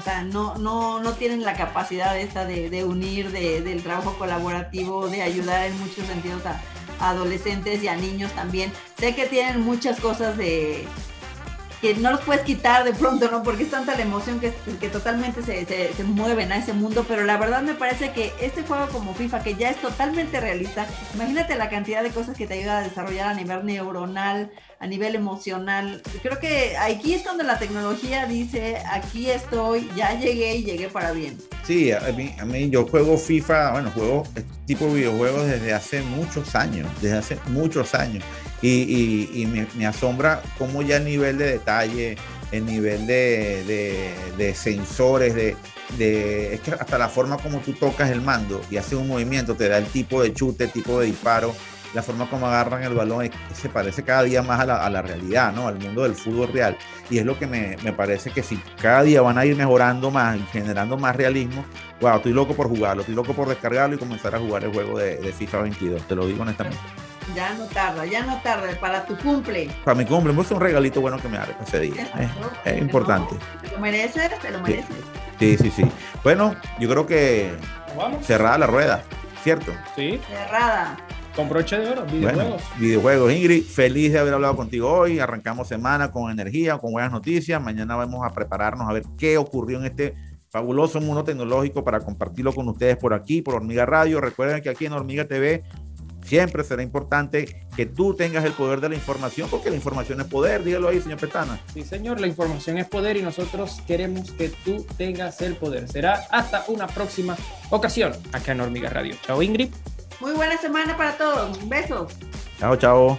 [0.00, 5.08] o sea, no, no, no tienen la capacidad esta de, unir, de- del trabajo colaborativo,
[5.08, 6.60] de ayudar en muchos sentidos a
[7.10, 8.72] adolescentes y a niños también.
[8.98, 10.84] Sé que tienen muchas cosas de
[11.80, 13.42] que no los puedes quitar de pronto, ¿no?
[13.42, 17.04] Porque es tanta la emoción que, que totalmente se, se, se mueven a ese mundo,
[17.08, 20.86] pero la verdad me parece que este juego como FIFA, que ya es totalmente realista,
[21.14, 25.14] imagínate la cantidad de cosas que te ayuda a desarrollar a nivel neuronal, a nivel
[25.14, 26.02] emocional.
[26.22, 31.12] Creo que aquí es cuando la tecnología dice, aquí estoy, ya llegué y llegué para
[31.12, 31.38] bien.
[31.66, 35.72] Sí, a mí, a mí yo juego FIFA, bueno, juego este tipo de videojuegos desde
[35.72, 38.24] hace muchos años, desde hace muchos años.
[38.62, 39.46] Y,
[39.76, 42.16] me, asombra cómo ya el nivel de detalle,
[42.52, 45.56] el nivel de, de- de sensores, de,
[45.96, 49.54] de- es que hasta la forma como tú tocas el mando y haces un movimiento,
[49.54, 51.54] te da el tipo de chute, el tipo de disparo,
[51.94, 54.90] la forma como agarran el balón, es- se parece cada día más a la, a
[54.90, 55.66] la realidad, ¿no?
[55.68, 56.76] Al mundo del fútbol real.
[57.10, 60.10] Y es lo que me, me parece que si cada día van a ir mejorando
[60.10, 61.64] más y generando más realismo,
[62.00, 64.98] wow, estoy loco por jugarlo, estoy loco por descargarlo y comenzar a jugar el juego
[64.98, 66.78] de, de FIFA 22, te lo digo honestamente.
[67.34, 69.70] Ya no tarda, ya no tarda, para tu cumple.
[69.84, 72.08] Para mi cumple, me gusta un regalito bueno que me haga ese día.
[72.18, 73.36] Es, es importante.
[73.62, 74.96] Te lo mereces, te lo mereces.
[75.38, 75.84] Sí, sí, sí.
[76.24, 77.52] Bueno, yo creo que
[78.22, 79.02] cerrada la rueda,
[79.44, 79.72] ¿cierto?
[79.94, 80.96] Sí, Cerrada.
[81.36, 82.62] Con broche de oro, Bueno, videojuegos.
[82.78, 83.32] videojuegos.
[83.32, 85.18] Ingrid, feliz de haber hablado contigo hoy.
[85.18, 87.62] Arrancamos semana con energía, con buenas noticias.
[87.62, 90.14] Mañana vamos a prepararnos a ver qué ocurrió en este
[90.50, 94.20] fabuloso mundo tecnológico para compartirlo con ustedes por aquí, por Hormiga Radio.
[94.20, 95.62] Recuerden que aquí en Hormiga TV
[96.24, 100.26] siempre será importante que tú tengas el poder de la información, porque la información es
[100.26, 100.62] poder.
[100.64, 101.60] Dígalo ahí, señor Petana.
[101.72, 105.88] Sí, señor, la información es poder y nosotros queremos que tú tengas el poder.
[105.88, 107.36] Será hasta una próxima
[107.70, 109.14] ocasión acá en Hormiga Radio.
[109.24, 109.68] Chao, Ingrid.
[110.20, 111.68] Muy buena semana para todos.
[111.68, 112.12] Besos.
[112.58, 113.18] Chao, chao.